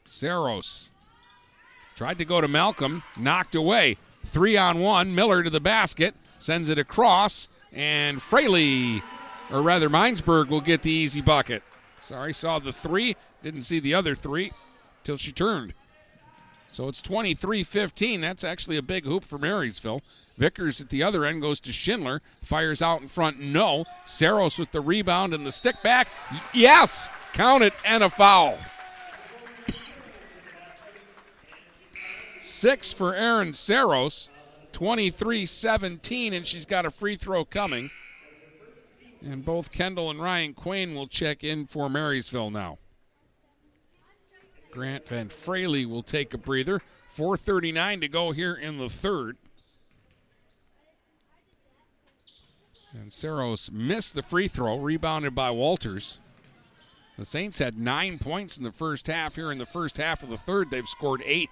[0.04, 0.90] Saros
[1.98, 3.96] Tried to go to Malcolm, knocked away.
[4.24, 5.16] Three on one.
[5.16, 9.02] Miller to the basket, sends it across, and Fraley,
[9.50, 11.64] or rather Minesburg, will get the easy bucket.
[11.98, 14.52] Sorry, saw the three, didn't see the other three
[15.02, 15.74] till she turned.
[16.72, 18.20] So it's 23 15.
[18.20, 20.02] That's actually a big hoop for Marysville.
[20.36, 23.84] Vickers at the other end goes to Schindler, fires out in front, no.
[24.04, 26.08] Saros with the rebound and the stick back.
[26.54, 27.10] Yes!
[27.32, 28.56] Count it and a foul.
[32.38, 34.30] Six for Aaron Saros,
[34.72, 37.90] 23 17, and she's got a free throw coming.
[39.20, 42.78] And both Kendall and Ryan Quain will check in for Marysville now.
[44.70, 46.80] Grant Van Fraley will take a breather.
[47.14, 49.36] 4.39 to go here in the third.
[52.92, 56.18] And Saros missed the free throw, rebounded by Walters.
[57.16, 59.34] The Saints had nine points in the first half.
[59.34, 61.50] Here in the first half of the third, they've scored eight.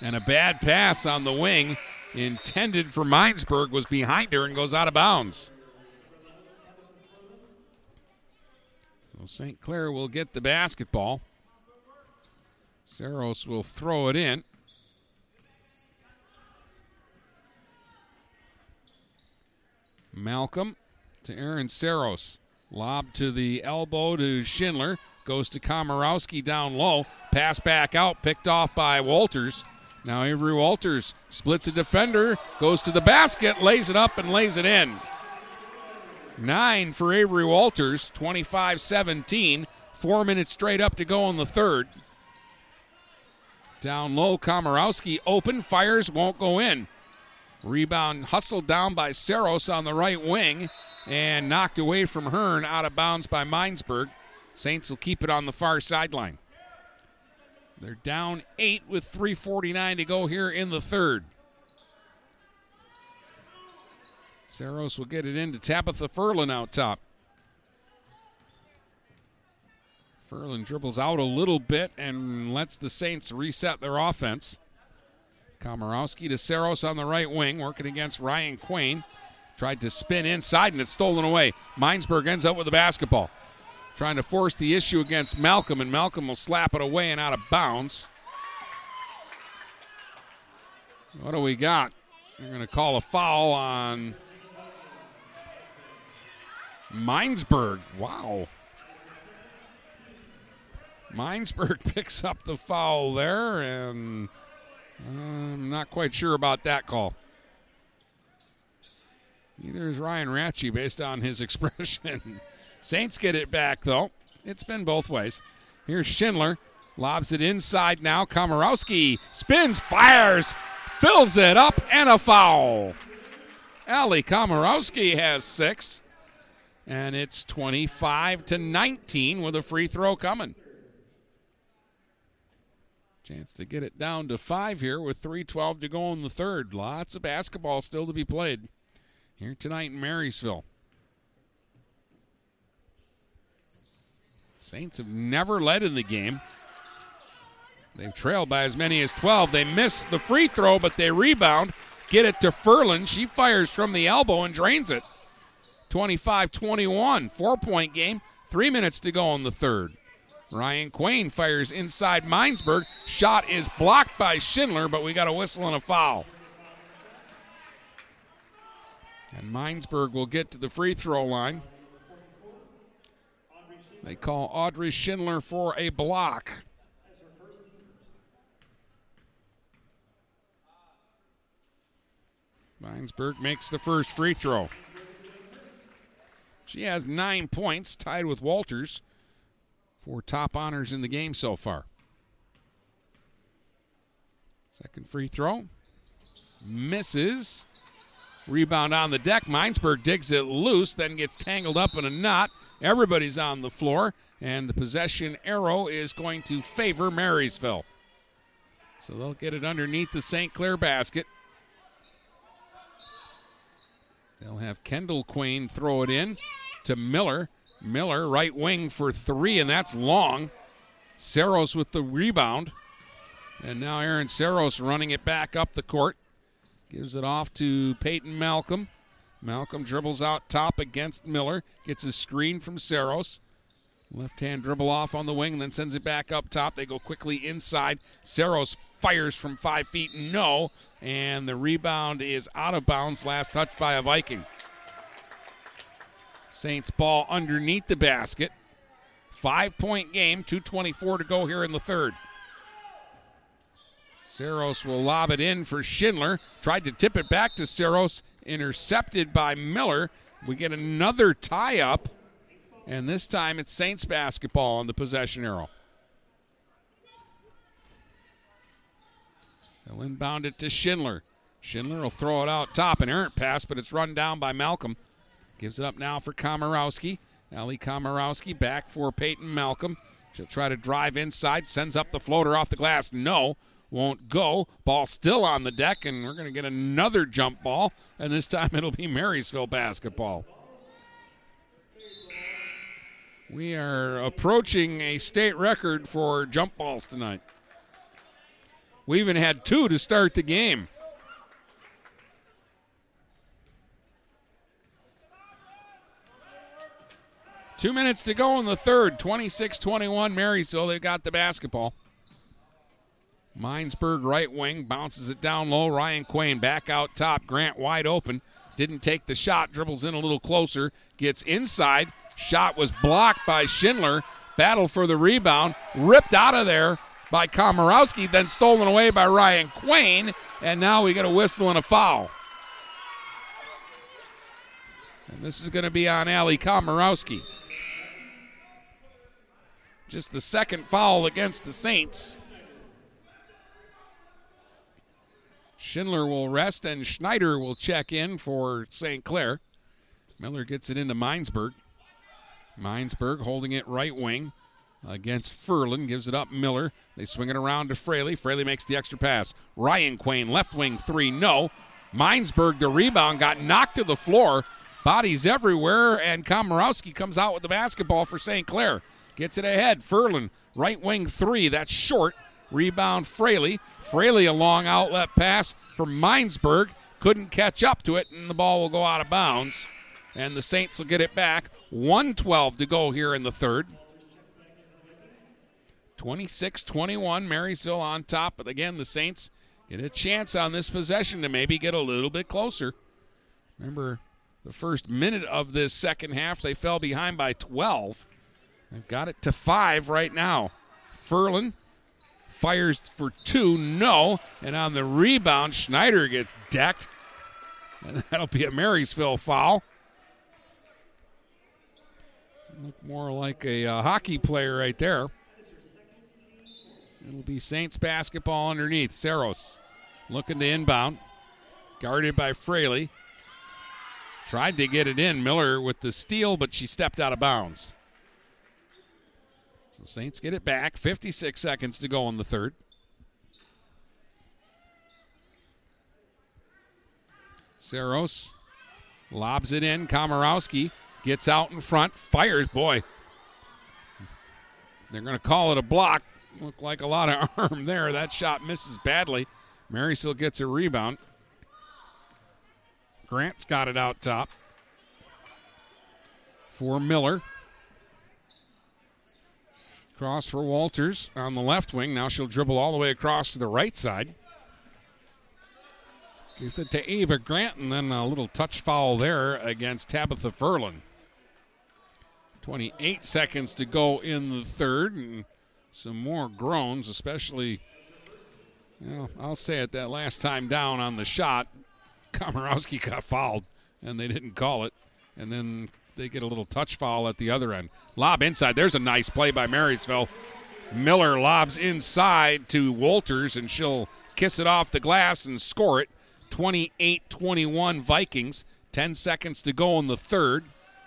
[0.00, 1.76] And a bad pass on the wing
[2.14, 5.50] intended for Minesburg was behind her and goes out of bounds.
[9.26, 9.60] St.
[9.60, 11.20] Clair will get the basketball.
[12.84, 14.44] Saros will throw it in.
[20.14, 20.76] Malcolm
[21.24, 22.38] to Aaron Saros.
[22.70, 24.98] Lob to the elbow to Schindler.
[25.24, 27.06] Goes to Komorowski down low.
[27.32, 29.64] Pass back out, picked off by Walters.
[30.04, 34.58] Now Avery Walters splits a defender, goes to the basket, lays it up, and lays
[34.58, 34.94] it in.
[36.36, 39.66] Nine for Avery Walters, 25 17.
[39.92, 41.88] Four minutes straight up to go in the third.
[43.80, 46.88] Down low, Komorowski open, fires, won't go in.
[47.62, 50.68] Rebound hustled down by Saros on the right wing
[51.06, 54.10] and knocked away from Hearn out of bounds by Minesburg.
[54.54, 56.38] Saints will keep it on the far sideline.
[57.80, 61.24] They're down eight with 3.49 to go here in the third.
[64.54, 67.00] Saros will get it into Tabitha Furlan out top.
[70.30, 74.60] Furlan dribbles out a little bit and lets the Saints reset their offense.
[75.58, 79.02] Komorowski to Saros on the right wing, working against Ryan Quain.
[79.58, 81.52] Tried to spin inside and it's stolen away.
[81.76, 83.30] Minesburg ends up with the basketball.
[83.96, 87.32] Trying to force the issue against Malcolm, and Malcolm will slap it away and out
[87.32, 88.08] of bounds.
[91.20, 91.92] What do we got?
[92.38, 94.14] They're going to call a foul on
[96.94, 97.80] Minesburg.
[97.98, 98.48] Wow.
[101.12, 104.28] Minesburg picks up the foul there, and
[105.00, 107.14] uh, I'm not quite sure about that call.
[109.62, 112.40] Neither is Ryan Ratchey based on his expression.
[112.80, 114.10] Saints get it back, though.
[114.44, 115.40] It's been both ways.
[115.86, 116.58] Here's Schindler.
[116.96, 118.24] Lobs it inside now.
[118.24, 120.54] Komorowski spins, fires,
[120.98, 122.94] fills it up, and a foul.
[123.88, 126.02] Ali Komorowski has six.
[126.86, 130.54] And it's 25 to 19 with a free throw coming.
[133.22, 136.74] Chance to get it down to five here with 3.12 to go in the third.
[136.74, 138.68] Lots of basketball still to be played
[139.40, 140.64] here tonight in Marysville.
[144.58, 146.42] Saints have never led in the game.
[147.96, 149.52] They've trailed by as many as 12.
[149.52, 151.72] They miss the free throw, but they rebound,
[152.10, 153.06] get it to Furlan.
[153.06, 155.02] She fires from the elbow and drains it.
[155.94, 159.92] 25 21, four point game, three minutes to go in the third.
[160.50, 162.82] Ryan Quain fires inside Minesburg.
[163.06, 166.26] Shot is blocked by Schindler, but we got a whistle and a foul.
[169.36, 171.62] And Minesburg will get to the free throw line.
[174.02, 176.64] They call Audrey Schindler for a block.
[182.82, 184.68] Minesburg makes the first free throw.
[186.74, 189.00] She has nine points, tied with Walters
[189.96, 191.84] for top honors in the game so far.
[194.72, 195.66] Second free throw.
[196.66, 197.68] Misses.
[198.48, 199.44] Rebound on the deck.
[199.44, 202.50] Minesburg digs it loose, then gets tangled up in a knot.
[202.82, 207.84] Everybody's on the floor, and the possession arrow is going to favor Marysville.
[209.00, 210.52] So they'll get it underneath the St.
[210.52, 211.26] Clair basket.
[214.44, 216.36] They'll have Kendall Quain throw it in
[216.84, 217.48] to Miller.
[217.80, 220.50] Miller, right wing for three, and that's long.
[221.16, 222.70] Saros with the rebound.
[223.62, 226.16] And now Aaron Saros running it back up the court.
[226.90, 228.88] Gives it off to Peyton Malcolm.
[229.40, 231.62] Malcolm dribbles out top against Miller.
[231.86, 233.40] Gets a screen from Saros.
[234.12, 236.74] Left hand dribble off on the wing, then sends it back up top.
[236.74, 237.98] They go quickly inside.
[238.22, 240.70] Saros fires from five feet, no.
[241.02, 243.26] And the rebound is out of bounds.
[243.26, 244.46] Last touch by a Viking.
[246.48, 248.50] Saints ball underneath the basket.
[249.30, 252.14] Five point game, 2.24 to go here in the third.
[254.24, 256.40] Saros will lob it in for Schindler.
[256.62, 260.10] Tried to tip it back to Saros, intercepted by Miller.
[260.46, 262.08] We get another tie up,
[262.86, 265.68] and this time it's Saints basketball on the possession arrow.
[269.86, 271.22] They'll inbound it to Schindler.
[271.60, 274.96] Schindler will throw it out top, an errant pass, but it's run down by Malcolm.
[275.58, 277.18] Gives it up now for Komorowski.
[277.56, 279.96] Ali Komorowski back for Peyton Malcolm.
[280.32, 283.12] She'll try to drive inside, sends up the floater off the glass.
[283.12, 283.56] No,
[283.90, 284.66] won't go.
[284.84, 288.48] Ball still on the deck, and we're going to get another jump ball, and this
[288.48, 290.44] time it'll be Marysville basketball.
[293.48, 297.40] We are approaching a state record for jump balls tonight.
[299.06, 300.88] We even had two to start the game.
[307.76, 309.18] Two minutes to go in the third.
[309.18, 310.86] 26 21 Marysville.
[310.86, 311.92] They've got the basketball.
[313.60, 315.88] Minesburg right wing bounces it down low.
[315.88, 317.46] Ryan Quain back out top.
[317.46, 318.40] Grant wide open.
[318.76, 319.70] Didn't take the shot.
[319.70, 320.92] Dribbles in a little closer.
[321.18, 322.08] Gets inside.
[322.36, 324.22] Shot was blocked by Schindler.
[324.56, 325.74] Battle for the rebound.
[325.94, 326.98] Ripped out of there
[327.34, 328.30] by Komorowski.
[328.30, 330.32] Then stolen away by Ryan Quain.
[330.62, 332.30] And now we get a whistle and a foul.
[335.26, 337.40] And this is going to be on Ali Komorowski.
[340.08, 342.38] Just the second foul against the Saints.
[345.76, 349.24] Schindler will rest and Schneider will check in for St.
[349.24, 349.58] Clair.
[350.38, 351.72] Miller gets it into Minesburg.
[352.80, 354.52] Minesburg holding it right wing
[355.06, 356.08] against Furlan.
[356.08, 356.92] Gives it up Miller.
[357.16, 358.34] They swing it around to Fraley.
[358.34, 359.54] Fraley makes the extra pass.
[359.76, 361.70] Ryan Quain, left wing three, no.
[362.14, 364.64] Minesburg, the rebound, got knocked to the floor.
[365.04, 368.66] Bodies everywhere, and Komorowski comes out with the basketball for St.
[368.66, 369.02] Clair.
[369.36, 370.00] Gets it ahead.
[370.00, 371.68] Furlan, right wing three.
[371.68, 372.34] That's short.
[372.70, 373.78] Rebound Fraley.
[373.98, 376.90] Fraley, a long outlet pass from Minesburg.
[377.20, 379.88] Couldn't catch up to it, and the ball will go out of bounds.
[380.34, 381.68] And the Saints will get it back.
[381.90, 383.86] 112 to go here in the third.
[386.24, 388.54] 26 21, Marysville on top.
[388.56, 389.50] But again, the Saints
[389.90, 392.94] get a chance on this possession to maybe get a little bit closer.
[393.78, 394.20] Remember,
[394.64, 398.24] the first minute of this second half, they fell behind by 12.
[398.90, 400.70] They've got it to five right now.
[401.14, 401.74] Furlan
[402.48, 404.38] fires for two, no.
[404.62, 407.06] And on the rebound, Schneider gets decked.
[408.02, 409.82] And that'll be a Marysville foul.
[412.82, 415.28] Look more like a uh, hockey player right there.
[417.26, 419.12] It'll be Saints basketball underneath.
[419.12, 419.78] Saros
[420.28, 421.18] looking to inbound.
[422.00, 423.08] Guarded by Fraley.
[424.44, 425.42] Tried to get it in.
[425.42, 427.94] Miller with the steal, but she stepped out of bounds.
[429.90, 430.96] So Saints get it back.
[430.96, 432.74] 56 seconds to go in the third.
[437.78, 438.50] Saros
[439.30, 440.06] lobs it in.
[440.06, 440.90] Komorowski
[441.22, 442.66] gets out in front, fires.
[442.68, 443.02] Boy,
[445.10, 446.22] they're going to call it a block.
[446.60, 448.12] Look like a lot of arm there.
[448.12, 449.46] That shot misses badly.
[449.90, 451.18] Marysville gets a rebound.
[453.26, 454.50] Grant's got it out top
[456.68, 457.42] for Miller.
[460.16, 462.14] Cross for Walters on the left wing.
[462.14, 464.34] Now she'll dribble all the way across to the right side.
[466.58, 471.02] Gives it to Ava Grant, and then a little touch foul there against Tabitha Furlan.
[472.62, 475.44] 28 seconds to go in the third, and
[475.94, 477.78] some more groans, especially,
[479.40, 481.68] I'll say it, that last time down on the shot,
[482.32, 483.64] Komorowski got fouled,
[484.02, 484.92] and they didn't call it.
[485.36, 487.90] And then they get a little touch foul at the other end.
[488.16, 488.74] Lob inside.
[488.74, 490.28] There's a nice play by Marysville.
[490.92, 496.10] Miller lobs inside to Walters, and she'll kiss it off the glass and score it.
[496.50, 498.64] 28 21 Vikings.
[498.92, 500.64] 10 seconds to go in the third.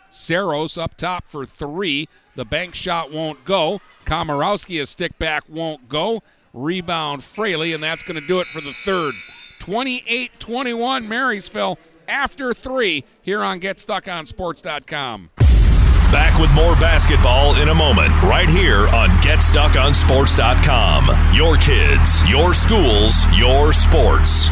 [0.09, 2.07] Saros up top for three.
[2.38, 3.81] The bank shot won't go.
[4.05, 6.22] Komorowski, a stick back, won't go.
[6.53, 9.15] Rebound Fraley, and that's going to do it for the third.
[9.59, 15.31] 28 21 Marysville after three here on GetStuckOnSports.com.
[16.11, 21.35] Back with more basketball in a moment, right here on GetStuckOnSports.com.
[21.35, 24.51] Your kids, your schools, your sports.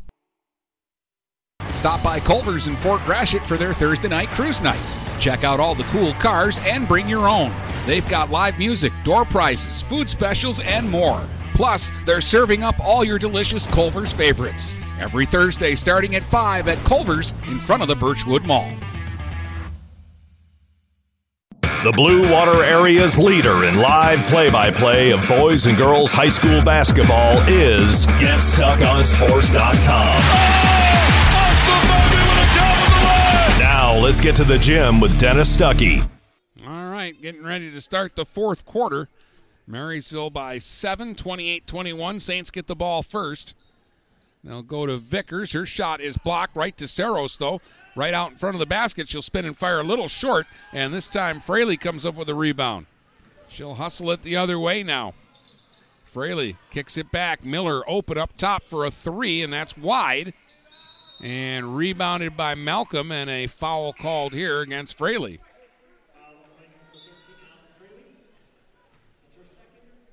[1.71, 4.99] Stop by Culver's in Fort Gratiot for their Thursday night cruise nights.
[5.19, 7.51] Check out all the cool cars and bring your own.
[7.85, 11.25] They've got live music, door prizes, food specials, and more.
[11.53, 14.75] Plus, they're serving up all your delicious Culver's favorites.
[14.99, 18.71] Every Thursday starting at 5 at Culver's in front of the Birchwood Mall.
[21.83, 26.29] The Blue Water Area's leader in live play by play of boys and girls high
[26.29, 29.57] school basketball is GetStuckOnSports.com.
[29.57, 30.80] Now
[34.01, 36.01] let's get to the gym with Dennis Stuckey.
[36.65, 39.09] All right, getting ready to start the fourth quarter.
[39.67, 42.19] Marysville by 7, 28 21.
[42.19, 43.55] Saints get the ball first.
[44.43, 45.53] They'll go to Vickers.
[45.53, 47.61] Her shot is blocked right to Saros, though.
[47.95, 49.07] Right out in front of the basket.
[49.07, 52.35] She'll spin and fire a little short, and this time Fraley comes up with a
[52.35, 52.87] rebound.
[53.49, 55.13] She'll hustle it the other way now.
[56.03, 57.45] Fraley kicks it back.
[57.45, 60.33] Miller open up top for a three, and that's wide.
[61.23, 65.39] And rebounded by Malcolm, and a foul called here against Fraley.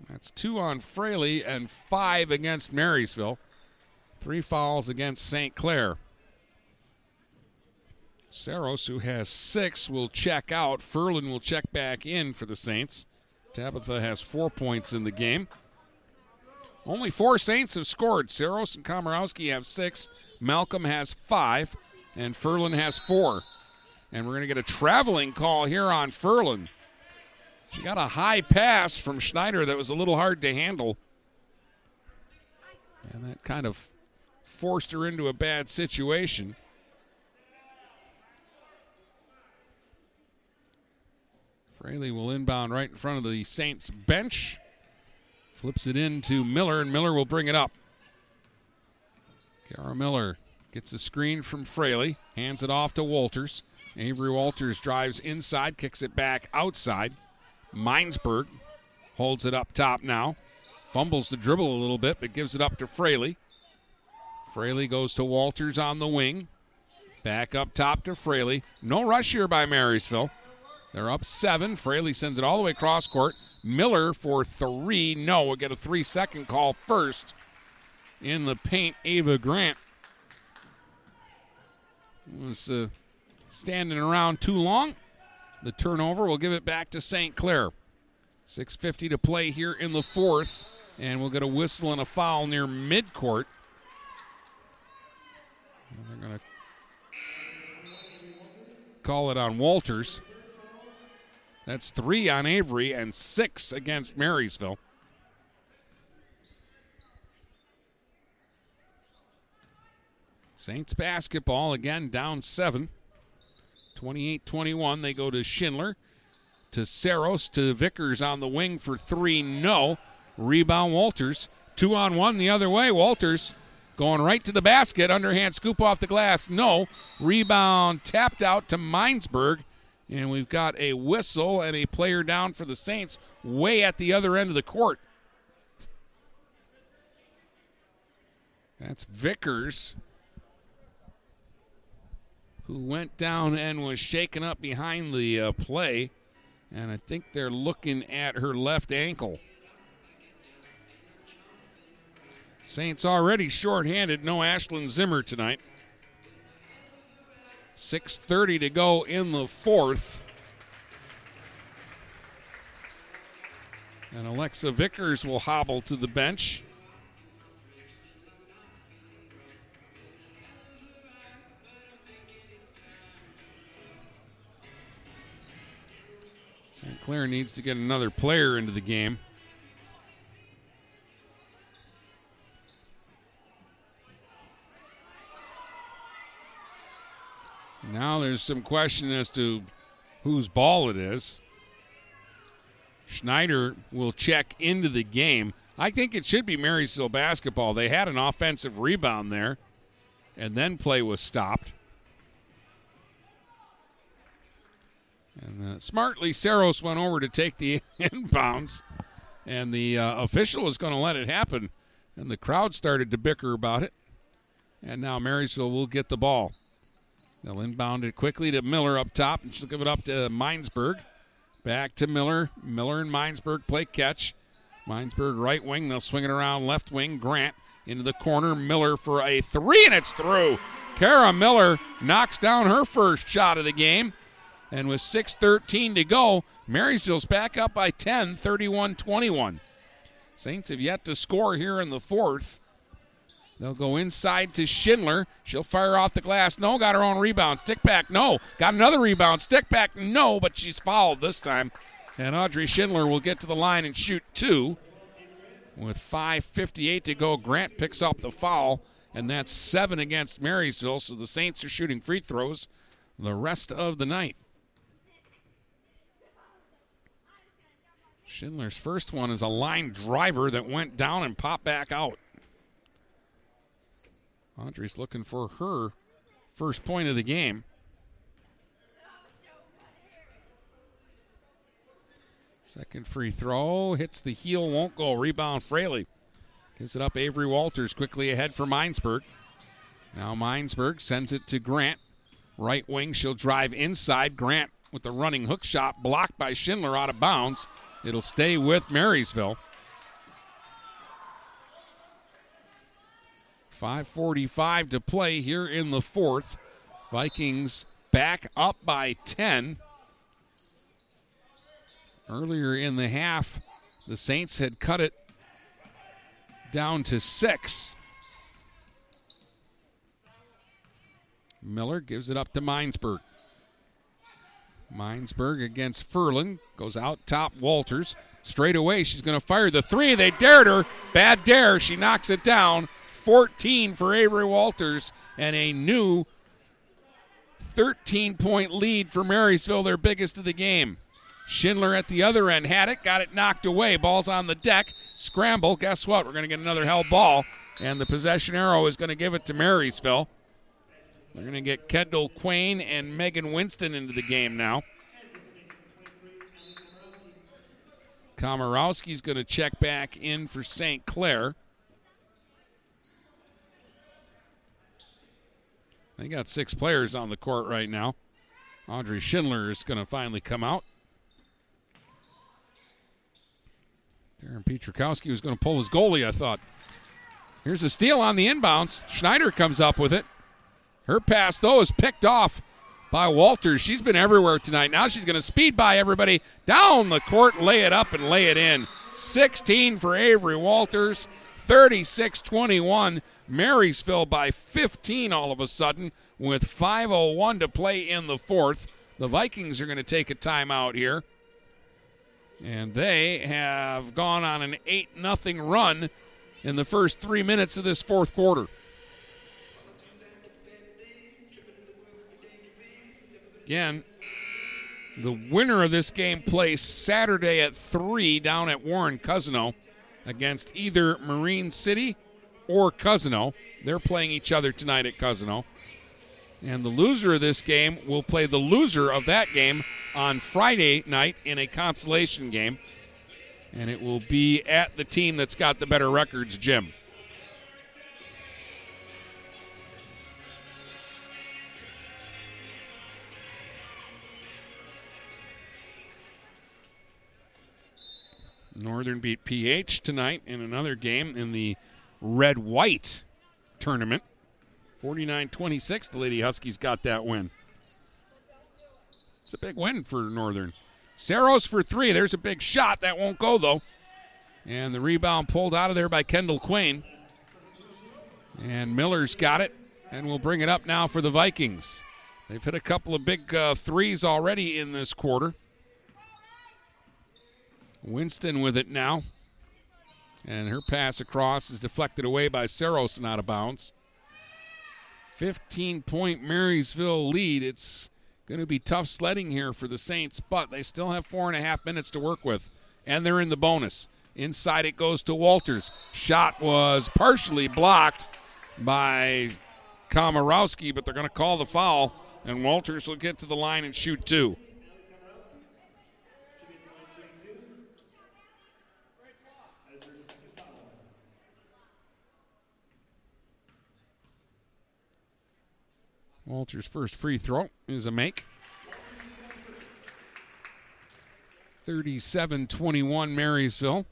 [0.08, 3.38] That's two on Fraley and five against Marysville.
[4.20, 5.54] Three fouls against St.
[5.54, 5.96] Clair.
[8.30, 10.80] Saros, who has six, will check out.
[10.80, 13.06] Furlan will check back in for the Saints.
[13.52, 15.48] Tabitha has four points in the game.
[16.84, 18.30] Only four Saints have scored.
[18.30, 20.08] Saros and Komorowski have six.
[20.40, 21.74] Malcolm has five.
[22.16, 23.42] And Furlan has four.
[24.12, 26.68] And we're going to get a traveling call here on Furlan.
[27.70, 30.96] She got a high pass from Schneider that was a little hard to handle.
[33.12, 33.90] And that kind of
[34.42, 36.56] forced her into a bad situation.
[41.80, 44.58] Fraley will inbound right in front of the Saints bench.
[45.54, 47.70] Flips it into Miller, and Miller will bring it up.
[49.74, 50.38] Kara Miller
[50.72, 53.62] gets a screen from Fraley, hands it off to Walters.
[53.96, 57.12] Avery Walters drives inside, kicks it back outside.
[57.74, 58.46] Minesburg
[59.16, 60.36] holds it up top now.
[60.90, 63.36] Fumbles the dribble a little bit, but gives it up to Fraley.
[64.54, 66.48] Fraley goes to Walters on the wing.
[67.22, 68.62] Back up top to Fraley.
[68.80, 70.30] No rush here by Marysville.
[70.94, 71.76] They're up seven.
[71.76, 73.34] Fraley sends it all the way across court.
[73.62, 75.14] Miller for three.
[75.14, 77.34] No, we'll get a three second call first.
[78.20, 79.78] In the paint, Ava Grant
[82.40, 82.88] was uh,
[83.48, 84.96] standing around too long.
[85.62, 87.34] The turnover will give it back to St.
[87.34, 87.70] Clair.
[88.46, 90.64] 6.50 to play here in the fourth,
[90.98, 93.44] and we'll get a whistle and a foul near midcourt.
[95.90, 96.44] And they're going to
[99.02, 100.22] call it on Walters.
[101.66, 104.78] That's three on Avery and six against Marysville.
[110.58, 112.88] Saints basketball again down seven.
[113.94, 115.02] 28 21.
[115.02, 115.96] They go to Schindler,
[116.72, 119.40] to Saros, to Vickers on the wing for three.
[119.40, 119.98] No.
[120.36, 121.48] Rebound Walters.
[121.76, 122.90] Two on one the other way.
[122.90, 123.54] Walters
[123.96, 125.12] going right to the basket.
[125.12, 126.50] Underhand scoop off the glass.
[126.50, 126.86] No.
[127.20, 129.60] Rebound tapped out to Minesburg.
[130.10, 134.12] And we've got a whistle and a player down for the Saints way at the
[134.12, 134.98] other end of the court.
[138.80, 139.94] That's Vickers,
[142.68, 146.10] who went down and was shaken up behind the uh, play.
[146.72, 149.40] And I think they're looking at her left ankle.
[152.66, 154.22] Saints already shorthanded.
[154.22, 155.60] No Ashlyn Zimmer tonight.
[157.74, 160.22] 6.30 to go in the fourth.
[164.14, 166.64] And Alexa Vickers will hobble to the bench.
[176.88, 177.00] St.
[177.02, 179.18] Clair needs to get another player into the game.
[187.92, 189.62] Now there's some question as to
[190.22, 191.40] whose ball it is.
[193.04, 195.52] Schneider will check into the game.
[195.78, 197.74] I think it should be Marysville basketball.
[197.74, 199.58] They had an offensive rebound there,
[200.38, 201.74] and then play was stopped.
[205.40, 208.82] And uh, smartly, Saros went over to take the inbounds,
[209.46, 211.70] and the uh, official was going to let it happen.
[212.16, 213.92] And the crowd started to bicker about it.
[214.84, 216.52] And now Marysville will get the ball.
[217.42, 221.00] They'll inbound it quickly to Miller up top, and she'll give it up to Minesburg.
[221.64, 222.50] Back to Miller.
[222.62, 224.34] Miller and Minesburg play catch.
[224.88, 225.88] Minesburg right wing.
[225.88, 227.18] They'll swing it around left wing.
[227.18, 227.54] Grant
[227.86, 228.54] into the corner.
[228.54, 230.58] Miller for a three, and it's through.
[230.96, 234.12] Kara Miller knocks down her first shot of the game.
[234.70, 239.60] And with 6.13 to go, Marysville's back up by 10, 31 21.
[240.36, 242.60] Saints have yet to score here in the fourth.
[243.58, 245.26] They'll go inside to Schindler.
[245.42, 246.58] She'll fire off the glass.
[246.58, 247.60] No, got her own rebound.
[247.60, 248.08] Stick back.
[248.08, 248.38] No.
[248.58, 249.40] Got another rebound.
[249.40, 249.96] Stick back.
[249.96, 251.72] No, but she's fouled this time.
[252.18, 254.76] And Audrey Schindler will get to the line and shoot two.
[255.76, 258.82] With 5.58 to go, Grant picks up the foul,
[259.14, 260.98] and that's seven against Marysville.
[260.98, 262.66] So the Saints are shooting free throws
[263.18, 264.36] the rest of the night.
[268.28, 272.18] Schindler's first one is a line driver that went down and popped back out.
[274.58, 275.88] Audrey's looking for her
[276.52, 277.64] first point of the game.
[282.62, 285.14] Second free throw hits the heel, won't go.
[285.14, 286.06] Rebound Fraley.
[286.78, 289.20] Gives it up Avery Walters quickly ahead for Minesburg.
[290.14, 291.98] Now Minesburg sends it to Grant.
[292.58, 294.36] Right wing, she'll drive inside.
[294.36, 297.68] Grant with the running hook shot blocked by Schindler out of bounds.
[298.04, 299.58] It'll stay with Marysville.
[303.72, 306.58] 5.45 to play here in the fourth.
[307.10, 309.76] Vikings back up by 10.
[312.28, 313.60] Earlier in the half,
[314.06, 315.14] the Saints had cut it
[316.72, 317.96] down to six.
[321.62, 323.18] Miller gives it up to Minesburg.
[324.94, 326.58] Minesburg against Furlan.
[326.78, 328.14] Goes out top Walters.
[328.42, 330.14] Straight away, she's going to fire the three.
[330.14, 330.86] They dared her.
[331.12, 331.80] Bad dare.
[331.80, 332.88] She knocks it down.
[333.14, 336.24] 14 for Avery Walters and a new
[337.58, 340.98] 13 point lead for Marysville, their biggest of the game.
[341.48, 343.96] Schindler at the other end had it, got it knocked away.
[343.96, 344.94] Ball's on the deck.
[345.16, 345.74] Scramble.
[345.74, 346.26] Guess what?
[346.26, 347.44] We're going to get another held ball.
[347.80, 350.28] And the possession arrow is going to give it to Marysville.
[351.34, 354.82] They're going to get Kendall Quain and Megan Winston into the game now.
[358.38, 361.04] Komorowski's going to check back in for St.
[361.04, 361.56] Clair.
[366.16, 368.14] They got six players on the court right now.
[368.88, 370.84] Audrey Schindler is going to finally come out.
[374.42, 376.60] Darren Petrakowski was going to pull his goalie, I thought.
[377.64, 379.06] Here's a steal on the inbounds.
[379.08, 380.24] Schneider comes up with it.
[381.06, 382.62] Her pass, though, is picked off
[383.10, 383.80] by Walters.
[383.80, 384.90] She's been everywhere tonight.
[384.90, 388.46] Now she's going to speed by everybody down the court, lay it up, and lay
[388.46, 388.86] it in.
[389.14, 393.22] 16 for Avery Walters, 36 21.
[393.48, 398.94] Marysville by 15 all of a sudden with 5.01 to play in the fourth.
[399.18, 401.24] The Vikings are going to take a timeout here.
[402.64, 405.08] And they have gone on an 8
[405.42, 406.10] 0 run
[406.62, 408.66] in the first three minutes of this fourth quarter.
[413.68, 414.02] Again,
[415.18, 419.74] the winner of this game plays Saturday at 3 down at Warren Cousino
[420.24, 422.16] against either Marine City
[422.66, 423.52] or Cousino.
[423.84, 425.64] They're playing each other tonight at Cousino.
[426.64, 429.82] And the loser of this game will play the loser of that game
[430.16, 432.78] on Friday night in a consolation game.
[433.74, 436.86] And it will be at the team that's got the better records, Jim.
[448.78, 451.76] Northern beat PH tonight in another game in the
[452.20, 453.24] red white
[453.78, 454.22] tournament.
[454.98, 457.50] 49 26, the Lady Huskies got that win.
[459.44, 460.72] It's a big win for Northern.
[461.14, 462.12] Saros for three.
[462.12, 463.00] There's a big shot.
[463.00, 463.82] That won't go, though.
[464.66, 467.02] And the rebound pulled out of there by Kendall Quain.
[468.62, 469.74] And Miller's got it,
[470.10, 472.02] and we'll bring it up now for the Vikings.
[472.48, 475.54] They've hit a couple of big uh, threes already in this quarter.
[478.10, 479.22] Winston with it now.
[480.46, 483.92] And her pass across is deflected away by Saros and out of bounds.
[485.32, 487.62] 15 point Marysville lead.
[487.62, 488.10] It's
[488.46, 491.56] going to be tough sledding here for the Saints, but they still have four and
[491.56, 492.70] a half minutes to work with.
[493.06, 494.08] And they're in the bonus.
[494.34, 495.90] Inside it goes to Walters.
[496.12, 498.28] Shot was partially blocked
[498.78, 499.50] by
[500.10, 502.14] Komorowski, but they're going to call the foul,
[502.44, 504.56] and Walters will get to the line and shoot two.
[516.48, 518.46] Walters' first free throw is a make.
[521.80, 524.06] 37 21 Marysville.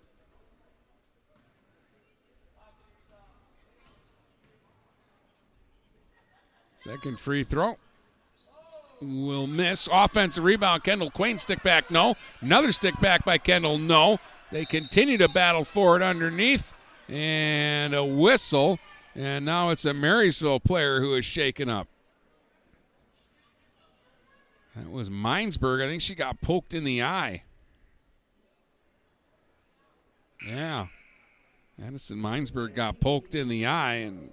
[6.77, 7.79] Second free throw
[9.01, 9.89] will miss.
[9.91, 10.85] Offensive rebound.
[10.85, 11.91] Kendall Quain stick back.
[11.91, 12.17] No.
[12.43, 13.79] Another stick back by Kendall.
[13.79, 14.19] No.
[14.53, 16.75] They continue to battle for it underneath.
[17.09, 18.79] And a whistle.
[19.15, 21.89] And now it's a Marysville player who is shaken up.
[24.77, 25.83] That was Minesburg.
[25.83, 27.45] I think she got poked in the eye.
[30.47, 30.87] Yeah.
[31.83, 34.31] Addison Minesburg got poked in the eye, and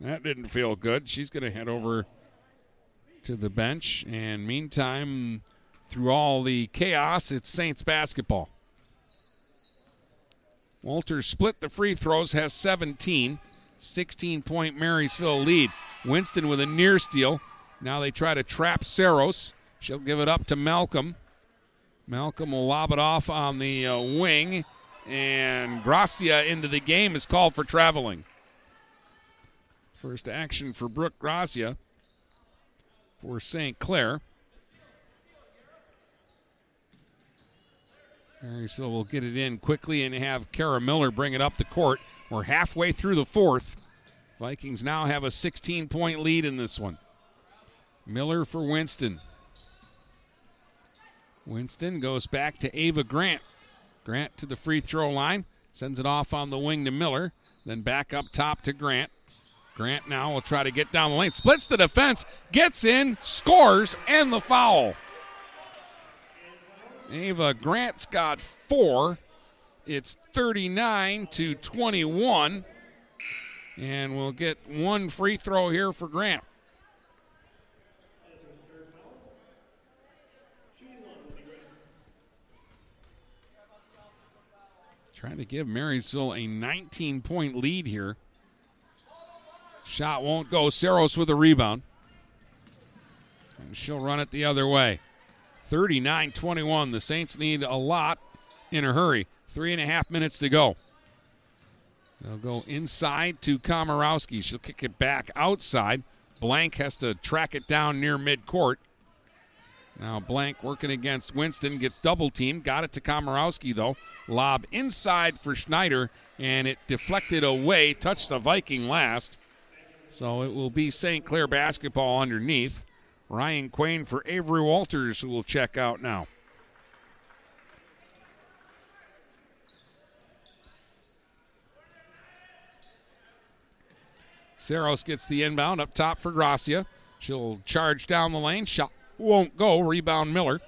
[0.00, 1.08] that didn't feel good.
[1.08, 2.06] She's going to head over
[3.24, 4.04] to the bench.
[4.10, 5.42] And meantime,
[5.88, 8.50] through all the chaos, it's Saints basketball.
[10.82, 13.38] Walters split the free throws, has 17.
[13.78, 15.70] 16 point Marysville lead.
[16.04, 17.40] Winston with a near steal.
[17.80, 19.54] Now they try to trap Saros.
[19.80, 21.16] She'll give it up to Malcolm.
[22.06, 24.64] Malcolm will lob it off on the uh, wing,
[25.06, 28.24] and Gracia into the game is called for traveling.
[29.92, 31.76] First action for Brooke Gracia
[33.18, 33.78] for St.
[33.78, 34.20] Clair.
[38.42, 41.98] Marysville will get it in quickly and have Kara Miller bring it up the court.
[42.30, 43.76] We're halfway through the fourth.
[44.38, 46.98] Vikings now have a 16 point lead in this one.
[48.06, 49.20] Miller for Winston.
[51.44, 53.42] Winston goes back to Ava Grant.
[54.04, 57.32] Grant to the free throw line, sends it off on the wing to Miller,
[57.64, 59.10] then back up top to Grant.
[59.74, 63.96] Grant now will try to get down the lane, splits the defense, gets in, scores,
[64.08, 64.94] and the foul.
[67.10, 69.18] Ava Grant's got four.
[69.86, 72.64] It's 39 to 21.
[73.78, 76.42] And we'll get one free throw here for Grant.
[85.26, 88.16] Trying to give Marysville a 19 point lead here.
[89.84, 90.70] Shot won't go.
[90.70, 91.82] Saros with a rebound.
[93.58, 95.00] And she'll run it the other way.
[95.64, 96.92] 39 21.
[96.92, 98.20] The Saints need a lot
[98.70, 99.26] in a hurry.
[99.48, 100.76] Three and a half minutes to go.
[102.20, 104.44] They'll go inside to Komorowski.
[104.44, 106.04] She'll kick it back outside.
[106.38, 108.76] Blank has to track it down near midcourt.
[109.98, 112.64] Now Blank working against Winston gets double teamed.
[112.64, 113.96] Got it to Komorowski though.
[114.28, 117.94] Lob inside for Schneider and it deflected away.
[117.94, 119.40] Touched the Viking last.
[120.08, 121.24] So it will be St.
[121.24, 122.84] Clair basketball underneath.
[123.28, 126.26] Ryan Quain for Avery Walters who will check out now.
[134.56, 136.86] Saros gets the inbound up top for Gracia.
[137.18, 138.64] She'll charge down the lane.
[138.64, 139.80] Shot won't go.
[139.80, 140.60] Rebound Miller.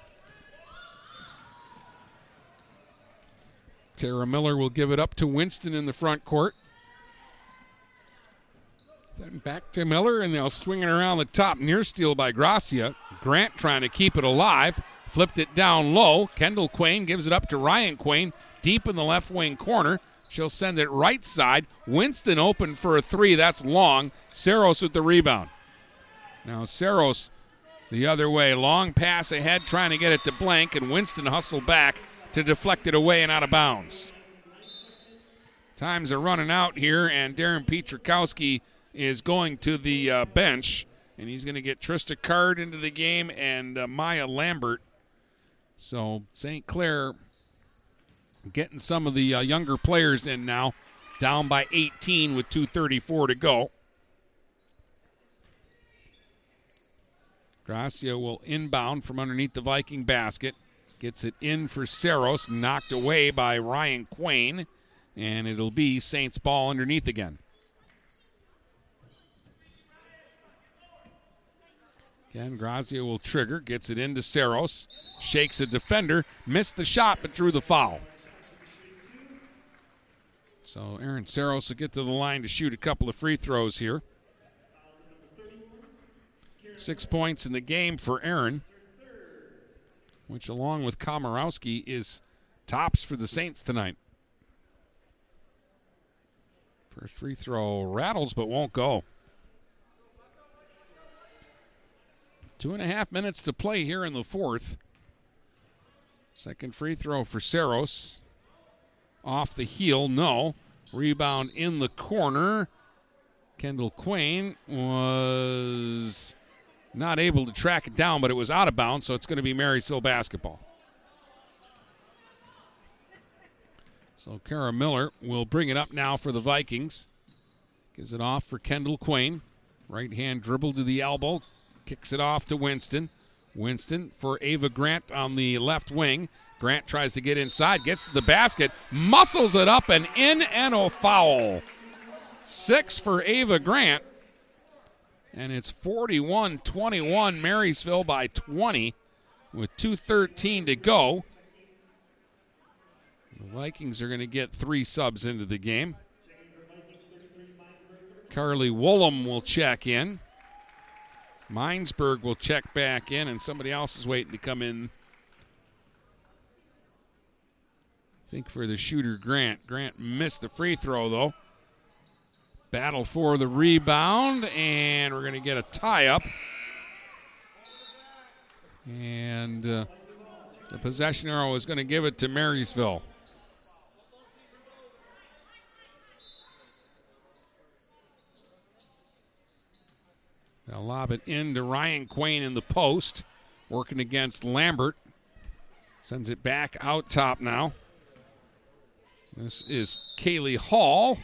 [3.96, 6.54] Tara Miller will give it up to Winston in the front court.
[9.18, 11.58] Then back to Miller, and they'll swing it around the top.
[11.58, 12.94] Near steal by Gracia.
[13.20, 14.80] Grant trying to keep it alive.
[15.08, 16.28] Flipped it down low.
[16.36, 19.98] Kendall Quain gives it up to Ryan Quain deep in the left wing corner.
[20.28, 21.66] She'll send it right side.
[21.86, 23.34] Winston open for a three.
[23.34, 24.12] That's long.
[24.28, 25.48] Saros with the rebound.
[26.44, 27.30] Now Saros
[27.90, 28.54] the other way.
[28.54, 32.00] Long pass ahead, trying to get it to Blank, and Winston hustled back
[32.32, 34.12] to deflect it away and out of bounds.
[35.76, 38.60] Times are running out here, and Darren Petrakowski
[38.92, 40.86] is going to the uh, bench,
[41.16, 44.82] and he's going to get Trista Card into the game and uh, Maya Lambert.
[45.76, 46.66] So St.
[46.66, 47.12] Clair
[48.52, 50.72] getting some of the uh, younger players in now,
[51.20, 53.70] down by 18 with 2:34 to go.
[57.68, 60.54] Gracia will inbound from underneath the Viking basket.
[60.98, 64.66] Gets it in for Saros, knocked away by Ryan Quain,
[65.14, 67.38] and it'll be Saints ball underneath again.
[72.30, 74.88] Again, Gracia will trigger, gets it into Saros,
[75.20, 78.00] shakes a defender, missed the shot but drew the foul.
[80.62, 83.76] So Aaron Saros will get to the line to shoot a couple of free throws
[83.76, 84.00] here.
[86.78, 88.62] Six points in the game for Aaron,
[90.28, 92.22] which, along with Komorowski, is
[92.68, 93.96] tops for the Saints tonight.
[96.88, 99.02] First free throw rattles but won't go.
[102.58, 104.76] Two and a half minutes to play here in the fourth.
[106.32, 108.20] Second free throw for Saros.
[109.24, 110.54] Off the heel, no.
[110.92, 112.68] Rebound in the corner.
[113.58, 116.36] Kendall Quain was
[116.94, 119.36] not able to track it down, but it was out of bounds, so it's going
[119.36, 120.60] to be Marysville basketball.
[124.16, 127.08] So Kara Miller will bring it up now for the Vikings.
[127.96, 129.40] Gives it off for Kendall Quain.
[129.88, 131.40] Right hand dribble to the elbow.
[131.86, 133.08] Kicks it off to Winston.
[133.54, 136.28] Winston for Ava Grant on the left wing.
[136.58, 140.74] Grant tries to get inside, gets to the basket, muscles it up and in and
[140.74, 141.62] a foul.
[142.44, 144.02] Six for Ava Grant.
[145.38, 148.92] And it's 41 21, Marysville by 20
[149.54, 151.24] with 2.13 to go.
[153.38, 155.94] The Vikings are going to get three subs into the game.
[158.30, 160.18] Carly Woolham will check in.
[161.48, 164.90] Minesburg will check back in, and somebody else is waiting to come in.
[168.26, 169.64] I think for the shooter, Grant.
[169.68, 171.32] Grant missed the free throw, though.
[172.70, 176.22] Battle for the rebound, and we're going to get a tie up.
[178.86, 179.86] And uh,
[180.68, 183.02] the possession arrow is going to give it to Marysville.
[190.66, 193.24] They'll lob it into Ryan Quain in the post,
[193.70, 194.96] working against Lambert.
[196.02, 197.72] Sends it back out top now.
[199.34, 201.16] This is Kaylee Hall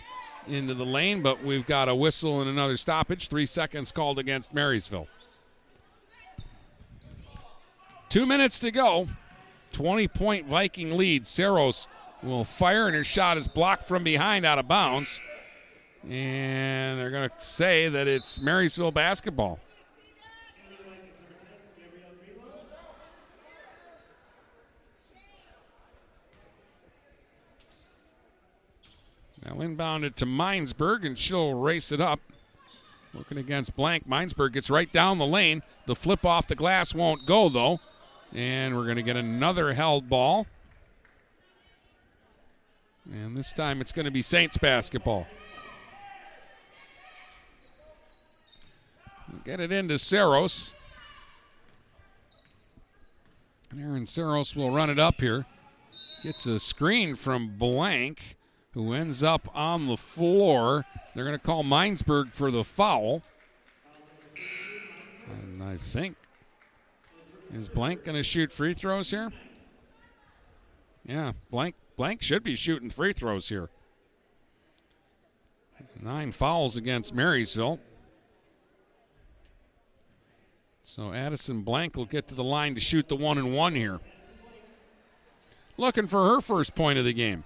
[0.48, 3.28] into the lane, but we've got a whistle and another stoppage.
[3.28, 5.08] Three seconds called against Marysville.
[8.08, 9.08] Two minutes to go.
[9.72, 11.26] 20 point Viking lead.
[11.26, 11.88] Saros
[12.22, 15.20] will fire, and her shot is blocked from behind out of bounds.
[16.08, 19.58] And they're going to say that it's Marysville basketball.
[29.44, 32.20] Now inbounded to Minesburg, and she'll race it up.
[33.12, 34.08] Looking against Blank.
[34.08, 35.62] Minesburg gets right down the lane.
[35.86, 37.80] The flip off the glass won't go, though.
[38.32, 40.46] And we're going to get another held ball.
[43.12, 45.28] And this time it's going to be Saints basketball.
[49.44, 50.74] Get it into Saros.
[53.78, 55.44] Aaron Saros will run it up here.
[56.22, 58.36] Gets a screen from Blank,
[58.74, 60.84] who ends up on the floor.
[61.14, 63.22] They're going to call Minesburg for the foul.
[65.28, 66.16] And I think,
[67.52, 69.32] is Blank going to shoot free throws here?
[71.06, 73.70] Yeah, Blank, Blank should be shooting free throws here.
[76.02, 77.78] Nine fouls against Marysville.
[80.82, 84.00] So Addison Blank will get to the line to shoot the one and one here.
[85.76, 87.44] Looking for her first point of the game.